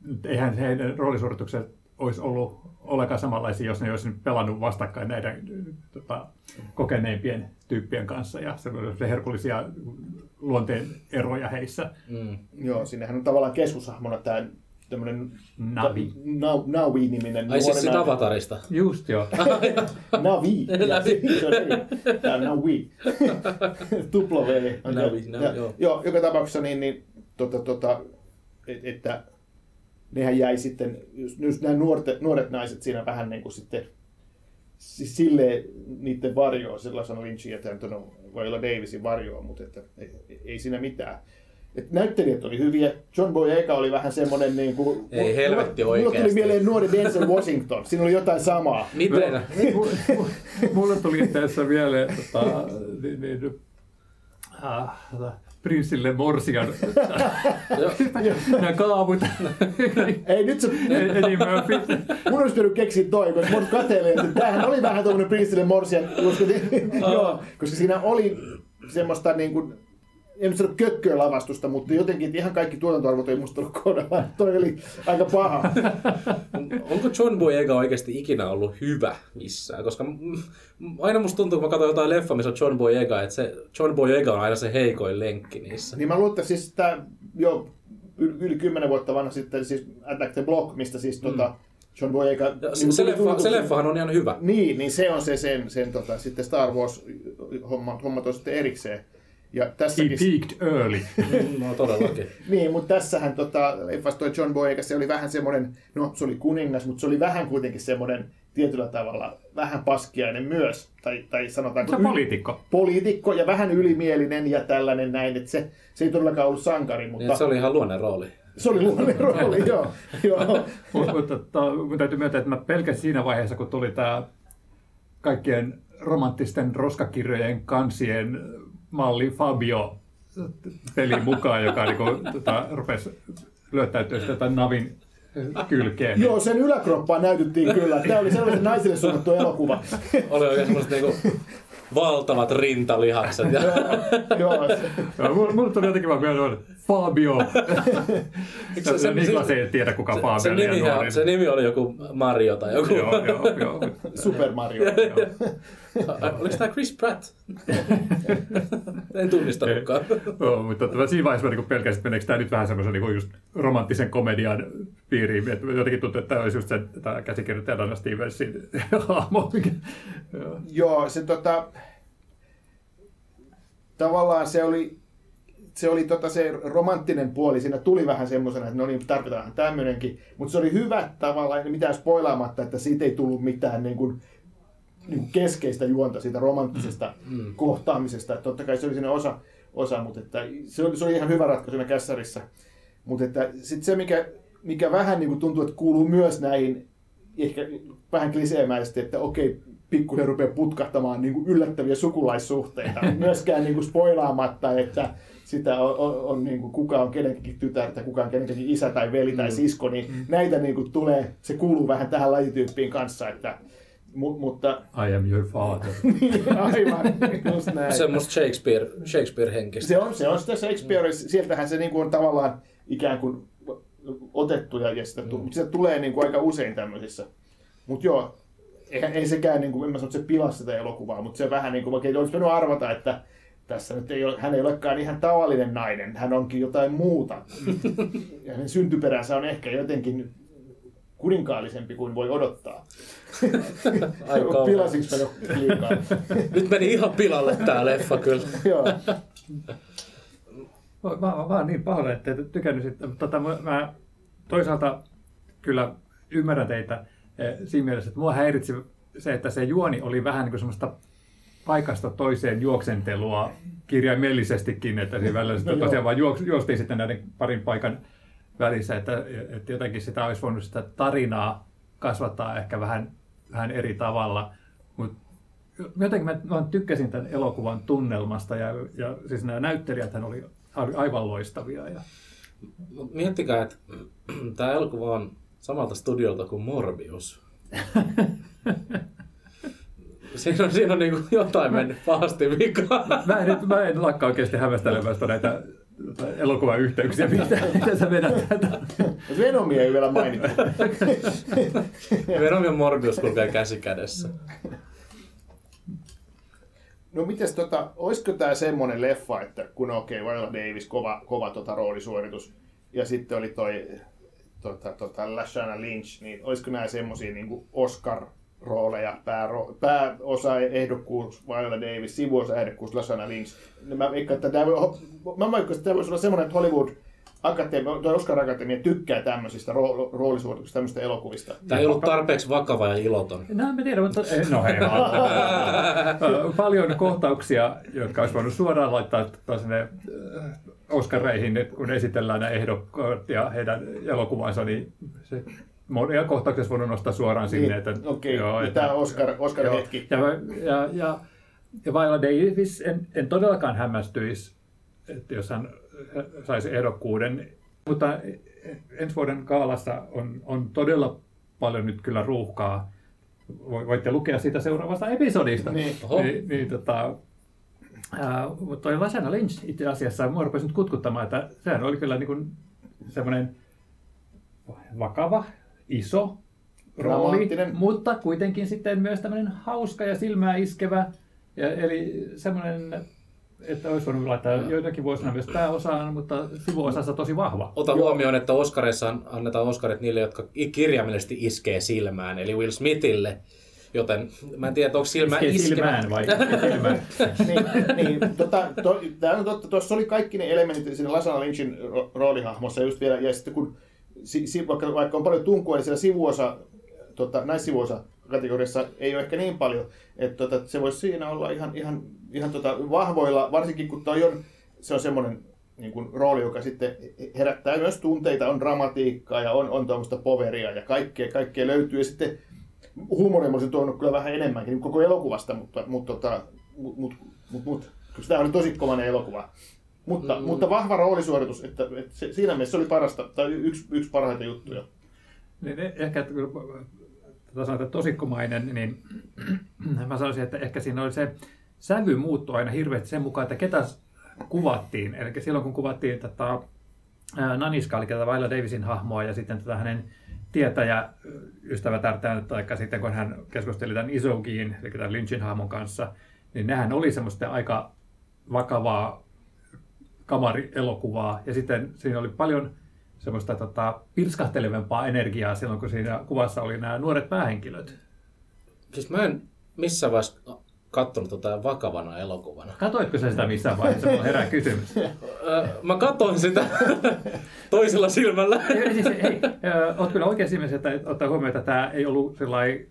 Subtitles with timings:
[0.04, 5.44] nyt eihän heidän roolisuoritukset olisi ollut ollenkaan samanlaisia, jos ne olisi pelannut vastakkain näiden
[5.92, 6.26] tota,
[6.75, 8.40] kokeneimpien tyyppien kanssa.
[8.40, 9.64] Ja se oli se herkullisia
[10.38, 11.90] luonteen eroja heissä.
[12.09, 12.38] Mm.
[12.54, 14.47] Joo, sinnehän on tavallaan keskushahmona tämä
[14.90, 16.12] tämmöinen Navi.
[16.25, 18.00] Nau- Navi-niminen Ai siis siitä.
[18.00, 18.59] Avatarista.
[18.70, 19.26] Just joo.
[20.23, 20.66] Navi.
[21.47, 22.18] On ei.
[22.23, 22.90] Tämä on Navi.
[24.11, 24.78] Tuplo V.
[24.85, 25.75] Navi, Navi, Ja- joo.
[25.78, 27.04] Joo, joka tapauksessa niin, niin
[27.37, 28.00] tota, tota,
[28.66, 29.25] et, että
[30.12, 33.85] nehän jäi sitten, just, just nämä nuoret, nuoret naiset siinä vähän niin kuin sitten
[34.78, 35.64] siis silleen
[35.99, 37.78] niiden varjoon, sellaisena Lynchin ja tämän
[38.35, 40.11] voi olla Davisin varjoon, mutta että, ei,
[40.44, 41.18] ei siinä mitään.
[41.77, 42.93] Et näyttelijät oli hyviä.
[43.17, 45.09] John Boyega oli vähän semmoinen niin kuin...
[45.12, 46.35] Ei helvetti Mulla tuli oikeasti.
[46.35, 47.87] mieleen nuori Denzel Washington.
[47.87, 48.89] Siinä oli jotain samaa.
[48.95, 49.33] Miten?
[49.33, 50.29] Mu- mu-
[50.75, 52.65] Mulle tuli tässä mieleen tota,
[53.03, 53.61] niin, niin,
[54.65, 56.69] äh, tota, prinssille Morsian
[58.61, 59.21] nämä kaavut.
[60.27, 60.67] Ei nyt se...
[60.91, 61.97] Eddie Murphy.
[62.31, 66.00] Mun olisi pitänyt keksiä toi, koska mun katselin, että tämähän oli vähän tuommoinen Princelle Morsia,
[66.25, 66.45] koska,
[67.12, 68.37] joo, koska siinä oli
[68.89, 69.75] semmoista niin kuin,
[70.40, 74.25] en sano kökköä lavastusta, mutta jotenkin ihan kaikki tuotantoarvot ei musta ollut kohdalla.
[74.38, 75.62] Toi oli aika paha.
[76.91, 79.84] Onko John Boyega oikeasti ikinä ollut hyvä missään?
[79.84, 80.43] Koska mm,
[80.78, 83.54] mm, aina musta tuntuu, kun mä katson jotain leffa, missä on John Boyega, että se
[83.78, 85.97] John Boyega on aina se heikoin lenkki niissä.
[85.97, 87.69] Niin mä luulen, että siis tämä jo
[88.19, 91.54] yli, 10 vuotta vanha sitten siis Attack the Block, mistä siis tota,
[92.00, 92.45] John Boyega...
[92.45, 94.36] Ja niin se, se, tuli leffa, se leffahan on ihan hyvä.
[94.41, 97.04] Niin, niin se on se sen, sen tota, sitten Star Wars
[97.71, 99.04] homma, hommat on sitten erikseen.
[99.52, 100.99] Ja He tässäkin, peaked early.
[101.67, 102.26] No todellakin.
[102.49, 106.34] niin, mutta tässähän tota, leffassa toi John Boyega, se oli vähän semmoinen, no se oli
[106.34, 110.91] kuningas, mutta se oli vähän kuitenkin semmoinen tietyllä tavalla vähän paskiainen myös.
[111.02, 112.60] Tai, tai sanotaanko Se yli- poliitikko.
[112.71, 117.26] poliitikko ja vähän ylimielinen ja tällainen näin, että se, se ei todellakaan ollut sankari, mutta
[117.28, 118.26] Niin, se oli ihan luonne rooli.
[118.56, 119.86] se oli luonnollinen rooli, joo.
[120.23, 120.65] joo.
[120.93, 124.23] Mutta tota, mun täytyy myöntää, että mä pelkäsin siinä vaiheessa, kun tuli tämä
[125.21, 128.39] kaikkien romanttisten roskakirjojen kansien
[128.91, 129.97] malli Fabio
[130.95, 133.19] peli mukaan, joka niinku, tota, rupesi
[133.73, 134.97] lyöttäytyä sitä tämän Navin
[135.69, 136.21] kylkeen.
[136.23, 138.03] Joo, sen yläkroppaa näytettiin kyllä.
[138.09, 139.81] Tämä oli sellaisen naisille suunnattu elokuva.
[140.31, 141.15] Oli oikein semmoiset niinku
[141.95, 143.53] valtavat rintalihakset.
[143.53, 143.61] Ja,
[144.39, 147.39] joo, se- Joo, Mulle, tuli jotenkin vaan mieleen, Fabio.
[148.83, 150.57] se- se- Niklas ei tiedä, kuka Fabio se, on.
[150.57, 151.11] liian nimi, nuori.
[151.11, 152.95] se nimi oli joku Mario tai joku.
[152.95, 153.81] Joo, joo, joo.
[154.15, 154.93] Super Mario.
[156.41, 157.25] Oliko tämä Chris Pratt?
[159.15, 160.05] en tunnistanutkaan.
[160.41, 163.15] Joo, mutta tota, siinä vaiheessa mä niin pelkäsin, että meneekö tämä nyt vähän semmoisen niin
[163.15, 164.67] just romanttisen komedian
[165.09, 165.49] piiriin.
[165.49, 168.69] Että jotenkin tuntuu, että tämä olisi just se tämä käsikirjoittaja Donna Stevensin
[169.53, 169.71] mikä-
[170.33, 170.61] joo.
[170.71, 171.69] Joo, se tota...
[173.99, 174.99] Tavallaan se oli,
[175.75, 180.19] se oli tota se romanttinen puoli, siinä tuli vähän semmoisena, että no niin, tarvitaan tämmöinenkin.
[180.37, 184.21] Mutta se oli hyvä tavallaan, ei mitään spoilaamatta, että siitä ei tullut mitään niin kuin,
[185.08, 187.54] niin keskeistä juonta siitä romanttisesta mm.
[187.56, 188.34] kohtaamisesta.
[188.34, 189.39] Että totta kai se oli siinä osa,
[189.75, 192.41] osa mutta että se, oli, se oli ihan hyvä ratkaisu siinä kässarissa.
[193.04, 194.28] Mutta että sit se, mikä,
[194.63, 196.89] mikä vähän niin kuin tuntuu, että kuuluu myös näihin
[197.39, 197.69] ehkä
[198.13, 199.60] vähän kliseemäisesti, että okei,
[199.91, 203.00] pikkuinen rupeaa putkahtamaan niin kuin yllättäviä sukulaissuhteita.
[203.19, 207.93] Myöskään niin kuin spoilaamatta, että sitä on, on, on niin kuin, kuka on kenenkin tytär
[207.93, 211.54] tai kuka on kenenkin isä tai veli tai sisko, niin näitä niin kuin tulee, se
[211.54, 213.58] kuuluu vähän tähän lajityyppiin kanssa, että,
[214.14, 215.90] mu, mutta I am your father.
[216.60, 217.14] aivan,
[217.54, 217.92] just näin.
[217.92, 219.88] Semmoista Shakespeare, Shakespeare-henkistä.
[219.88, 223.49] Se on, se on sitä Shakespeare, sieltähän se niin kuin on tavallaan ikään kuin
[224.34, 225.50] otettu ja, ja sitä, mm.
[225.50, 227.26] sitä tulee niin kuin aika usein tämmöisissä.
[227.86, 228.38] Mutta joo,
[228.90, 231.50] eihän, ei sekään, niin kuin, en mä sano, että se pilasi sitä elokuvaa, mutta se
[231.50, 233.20] vähän niin kuin, oikein olisi pitänyt arvata, että
[233.66, 237.42] tässä nyt ei ole, hän ei olekaan ihan tavallinen nainen, hän onkin jotain muuta.
[238.44, 240.30] ja hänen syntyperänsä on ehkä jotenkin
[241.21, 242.85] kuninkaallisempi kuin voi odottaa.
[244.28, 244.67] Ai kauhean.
[244.67, 245.91] Pilasinko mä jo liikaa?
[246.54, 248.43] Nyt meni ihan pilalle tää leffa kyllä.
[248.65, 248.85] Joo.
[251.02, 253.00] Mä, mä, mä oon niin pahoillani, että et tykännyt.
[253.00, 253.93] Mutta Tota, mä, mä
[254.49, 255.02] toisaalta
[255.63, 255.95] kyllä
[256.30, 257.04] ymmärrän teitä
[257.39, 258.75] eh, siinä mielessä, että mua häiritsi
[259.19, 260.93] se, että se juoni oli vähän niin kuin semmoista
[261.67, 263.52] paikasta toiseen juoksentelua
[263.87, 267.99] kirjaimellisestikin, että siinä välillä sitten No tosiaan vaan juostiin sitten näiden parin paikan
[268.60, 271.68] välissä, että, että jotenkin sitä olisi voinut sitä tarinaa
[271.99, 273.12] kasvattaa ehkä vähän,
[273.52, 274.54] vähän eri tavalla,
[274.96, 275.18] mutta
[276.00, 280.44] jotenkin mä, mä tykkäsin tämän elokuvan tunnelmasta ja, ja siis nämä näyttelijät oli,
[280.76, 281.88] oli aivan loistavia.
[281.88, 282.00] Ja,
[282.94, 283.76] Mut Miettikää, että
[284.56, 287.42] tämä elokuva on samalta studiolta kuin Morbius.
[290.34, 293.08] Siinä on, siinä on niin jotain mennyt pahasti vikaan.
[293.26, 295.62] mä, en, mä en lakkaa oikeasti hämmästelemästä näitä
[296.36, 298.80] elokuvayhteyksiä, mitä, mitä sä vedät tätä.
[299.39, 300.49] Venomia ei vielä mainittu.
[302.41, 304.28] Venom ja Morbius kulkee käsi kädessä.
[307.13, 311.50] No mites tota, olisiko tämä semmonen leffa, että kun okei, okay, Viola Davis, kova, kova
[311.50, 312.52] tota roolisuoritus,
[312.93, 313.89] ja sitten oli toi
[314.60, 317.69] tota, tota, Lashana Lynch, niin olisiko nämä semmosia niinku
[318.60, 323.54] Oscar-rooleja, pääro, pääosa ehdokkuus Viola Davis, sivuosa ehdokkuus Lashana Lynch.
[323.86, 324.94] No, mä veikkaan, että tämä voi,
[325.36, 326.88] mä veikkaan, että tämä voisi olla semmoinen, että Hollywood
[327.42, 331.54] Akatemia, Oscar Akatemia tykkää tämmöisistä ro- roolisuorituksista, tämmöisistä elokuvista.
[331.68, 333.44] Tämä ei ollut tarpeeksi vakava ja iloton.
[333.54, 334.20] No, mä tiedän, mutta...
[334.20, 334.75] eh, No hei.
[336.56, 339.88] Paljon kohtauksia, jotka olisi voinut suoraan laittaa sinne äh,
[340.90, 344.92] Oscareihin, että kun esitellään nämä ehdokkaat ja heidän elokuvansa, niin
[345.23, 345.44] se
[345.91, 347.76] monia kohtauksia olisi voinut nostaa suoraan sinne.
[347.76, 348.71] Että, Niin, Okei, joo, okay.
[348.71, 349.76] tämä Oscar, Oscar Joo.
[349.76, 350.07] hetki.
[350.11, 351.19] Ja, ja, ja,
[351.85, 354.55] ja Viola Davis en, en todellakaan hämmästyisi,
[355.09, 355.69] että jos hän
[356.43, 357.49] saisi ehdokkuuden.
[357.87, 358.19] Mutta
[358.99, 361.21] ensi vuoden kaalassa on, on todella
[361.59, 362.93] paljon nyt kyllä ruuhkaa.
[363.53, 365.73] Vo- Voitte lukea siitä seuraavasta episodista.
[365.73, 365.97] Niin.
[366.03, 366.23] Oho.
[366.23, 367.15] niin, niin tota,
[368.19, 372.19] ää, mutta toi Lasana Lynch itse asiassa, mua rupesi nyt kutkuttamaan, että sehän oli kyllä
[372.19, 372.50] niin kuin
[373.09, 373.57] semmoinen
[374.99, 375.45] vakava,
[375.91, 376.37] iso
[376.99, 381.07] rooli, mutta kuitenkin sitten myös tämmöinen hauska ja silmää iskevä.
[381.57, 382.95] Ja, eli semmoinen,
[383.67, 387.73] että olisi voinut laittaa joitakin vuosina myös pääosaan, mutta sivuosassa tosi vahva.
[387.76, 393.39] Ota huomioon, että Oscareissa annetaan Oscarit niille, jotka kirjaimellisesti iskee silmään, eli Will Smithille.
[393.95, 395.75] Joten mä en tiedä, onko silmä Iskee iskevä.
[395.76, 396.25] silmään vai
[396.67, 397.03] silmään?
[397.47, 397.65] niin,
[397.97, 402.11] niin tota, to, tämä on totta, tuossa oli kaikki ne elementit siinä Lasana Lynchin ro-
[402.15, 403.76] roolihahmossa just vielä, ja sitten kun
[404.25, 406.59] si, si, vaikka, vaikka on paljon tunkua, niin siellä sivuosa,
[407.15, 411.76] tota, naissivuosa kategoriassa ei ole ehkä niin paljon, että tota, se voisi siinä olla ihan,
[411.76, 412.02] ihan,
[412.33, 414.45] ihan tota, vahvoilla, varsinkin kun toi on,
[414.80, 415.45] se on semmoinen
[415.78, 416.97] niin kuin, rooli, joka sitten
[417.39, 421.99] herättää myös tunteita, on dramatiikkaa ja on, on tuommoista poveria ja kaikkea, kaikkea löytyy.
[421.99, 422.39] Ja sitten
[423.11, 426.43] huumoria olisin tuonut kyllä vähän enemmänkin niin koko elokuvasta, mutta, mutta, tota,
[426.76, 427.15] mut, mut,
[427.50, 429.49] mut, mut, koska tämä oli tosi kovainen elokuva.
[430.06, 430.45] Mutta, mm.
[430.45, 434.45] mutta vahva roolisuoritus, että, että se, siinä mielessä se oli parasta, tai yksi, yksi parhaita
[434.45, 434.84] juttuja.
[435.60, 436.86] Niin e- ehkä, että kun
[437.47, 439.02] tätä sanotaan tosikkomainen, niin
[440.08, 441.34] mä sanoisin, että ehkä siinä oli se
[441.78, 443.84] sävy muuttui aina hirveästi sen mukaan, että ketä
[444.49, 445.15] kuvattiin.
[445.15, 446.58] Eli silloin kun kuvattiin tätä
[447.56, 450.04] Naniska, eli tätä Viola Davisin hahmoa ja sitten tätä hänen
[450.52, 451.08] tietäjä
[451.63, 456.13] ystävätärtään, tai sitten kun hän keskusteli tämän Isogiin, eli tämän Lynchin hahmon kanssa,
[456.54, 457.93] niin nehän oli semmoista aika
[458.52, 459.23] vakavaa
[460.30, 461.40] kamarielokuvaa.
[461.47, 462.71] Ja sitten siinä oli paljon
[463.19, 467.99] semmoista tota, pirskahtelevempaa energiaa silloin, kun siinä kuvassa oli nämä nuoret päähenkilöt.
[468.93, 469.43] Siis mä en
[469.76, 470.40] missään vaiheessa
[470.90, 472.73] kattonut tota vakavana elokuvana.
[472.78, 474.10] Katoitko sä sitä missään vaiheessa?
[474.10, 474.95] Mulla herää kysymys.
[475.82, 476.64] Mä katoin sitä
[477.71, 478.62] toisella silmällä.
[478.69, 479.40] Ei, siis, hei,
[479.99, 482.86] oot kyllä oikein siinä mielessä, että ottaa huomioon, että tämä ei ollut sellainen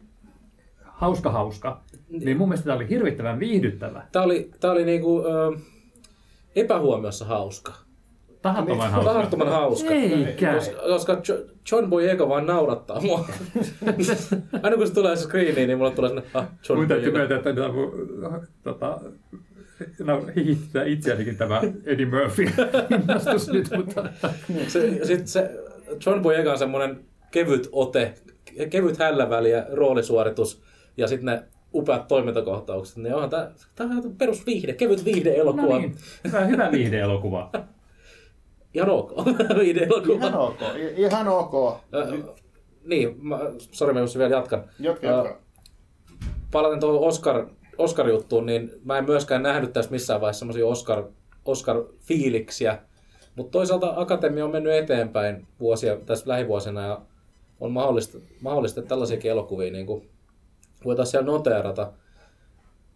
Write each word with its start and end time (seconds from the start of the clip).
hauska 0.84 1.32
hauska. 1.32 1.82
Niin 2.10 2.38
mun 2.38 2.50
mielestä 2.50 2.66
tämä 2.66 2.76
oli 2.76 2.90
hirvittävän 2.90 3.40
viihdyttävä. 3.40 4.04
Tää 4.12 4.22
oli, 4.24 4.52
tää 4.60 4.72
oli 4.72 4.86
niinku, 4.86 5.26
öö, 5.26 5.52
epähuomiossa 6.56 7.26
hauska. 7.26 7.74
Tahattoman 8.42 8.92
hauska. 8.92 9.14
Tahattoman 9.14 9.48
hauska. 9.50 9.94
Eikä. 9.94 10.54
Koska, 10.54 10.82
koska 10.88 11.22
Jo- 11.28 11.46
John 11.72 11.90
Boyega 11.90 12.30
vaan 12.30 12.46
naurattaa 12.46 13.02
mua. 13.02 13.28
Aina 14.64 14.78
kun 14.78 14.88
se 14.88 14.94
tulee 14.94 15.16
se 15.16 15.24
screeniin, 15.24 15.68
niin 15.68 15.78
mulle 15.78 15.92
tulee 15.92 16.10
sinne, 16.10 16.24
ah, 16.34 16.46
John 16.70 16.80
Mun 16.80 16.88
täytyy 16.88 17.12
myöntää, 17.12 17.38
että 17.38 17.54
tämä 17.54 17.70
tota, 18.64 19.00
no, 20.00 20.26
hihittää 20.36 20.84
itseänikin 20.84 21.38
tämä 21.38 21.62
Eddie 21.86 22.06
Murphy 22.06 22.44
innostus 23.02 23.48
nyt, 23.50 23.68
mutta 23.78 24.04
Se, 24.68 25.06
sit 25.06 25.28
se 25.28 25.52
John 26.06 26.22
Boyega 26.22 26.52
on 26.52 26.58
semmoinen 26.58 27.00
kevyt 27.32 27.70
ote, 27.72 28.14
kevyt 28.70 28.98
hälläväli 29.00 29.52
ja 29.52 29.66
roolisuoritus 29.72 30.62
ja 30.98 31.08
sitten 31.08 31.26
ne 31.26 31.44
upeat 31.74 32.08
toimintakohtaukset, 32.08 32.98
niin 32.98 33.16
onhan 33.16 33.30
tää, 33.30 33.52
tää 33.76 33.88
on 33.88 34.16
perus 34.18 34.46
viihde, 34.46 34.74
kevyt 34.74 35.06
viihde-elokuva. 35.06 35.74
no 35.74 35.80
niin, 35.80 35.96
hyvä, 36.24 36.40
hyvä 36.40 36.72
viihdeelokuva. 36.72 37.50
Ihan 38.74 38.90
ok, 38.90 39.12
viihde-elokuva. 39.60 40.16
Ihan 40.16 40.36
ok, 40.36 40.60
ihan 40.98 41.28
ok. 41.28 41.78
Ö, 41.94 42.18
niin, 42.84 43.26
mä, 43.26 43.40
sori 43.72 43.94
mä 43.94 44.00
just 44.00 44.18
vielä 44.18 44.36
jatkan. 44.36 44.64
Jatka, 44.80 45.08
jatka. 45.08 45.40
Palaten 46.52 46.80
tuohon 46.80 47.08
Oscar 47.08 47.46
Oscar-juttuun, 47.80 48.46
niin 48.46 48.72
mä 48.84 48.98
en 48.98 49.06
myöskään 49.06 49.44
nähnyt 49.44 49.74
tässä 49.74 49.92
missään 49.92 50.22
vaiheessa 50.22 50.40
semmoisia 50.40 50.68
Oscar, 50.68 51.04
Oscar-fiiliksiä. 51.46 52.78
Mutta 53.36 53.52
toisaalta 53.52 53.94
Akatemia 53.96 54.46
on 54.46 54.52
mennyt 54.52 54.74
eteenpäin 54.74 55.48
vuosia, 55.60 55.98
tässä 55.98 56.30
lähivuosina 56.30 56.88
ja 56.88 57.02
on 57.60 57.72
mahdollista, 57.72 58.18
mahdollista 58.42 58.80
että 58.80 58.90
tällaisiakin 58.90 59.32
elokuvia 59.32 59.72
niin 59.72 59.86
kuin 59.86 60.10
voitaisiin 60.86 61.12
siellä 61.12 61.32
noteerata. 61.32 61.92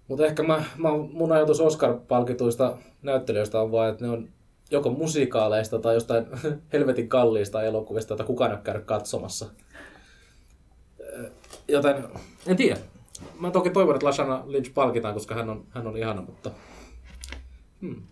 Mutta 0.08 0.26
ehkä 0.26 0.43
mä, 0.43 0.63
mä, 0.78 0.89
mun 1.12 1.32
ajatus 1.32 1.62
Oscar-palkituista 1.62 2.78
näyttelijöistä 3.02 3.62
on 3.62 3.72
vaan, 3.72 3.89
että 3.89 4.06
ne 4.06 4.12
on 4.12 4.30
joko 4.72 4.89
musikaaleista 4.89 5.80
tai 5.80 5.93
jostain 5.93 6.26
helvetin 6.74 7.10
kalliista 7.10 7.63
elokuvista, 7.63 8.13
joita 8.13 8.24
kukaan 8.24 8.52
ei 8.52 8.56
ole 8.56 8.63
käynyt 8.63 8.86
katsomassa. 8.86 9.46
Joten 11.67 12.04
en 12.48 12.58
tiedä. 12.58 12.80
Mä 13.39 13.52
toki 13.52 13.69
toivon, 13.69 13.96
että 13.96 14.06
Lashana 14.06 14.43
Lynch 14.46 14.74
palkitaan, 14.74 15.13
koska 15.13 15.36
hän 15.36 15.50
on, 15.50 15.65
hän 15.69 15.88
on 15.88 15.98
ihana, 15.98 16.22
mutta 16.22 16.52
hmm. 17.82 18.04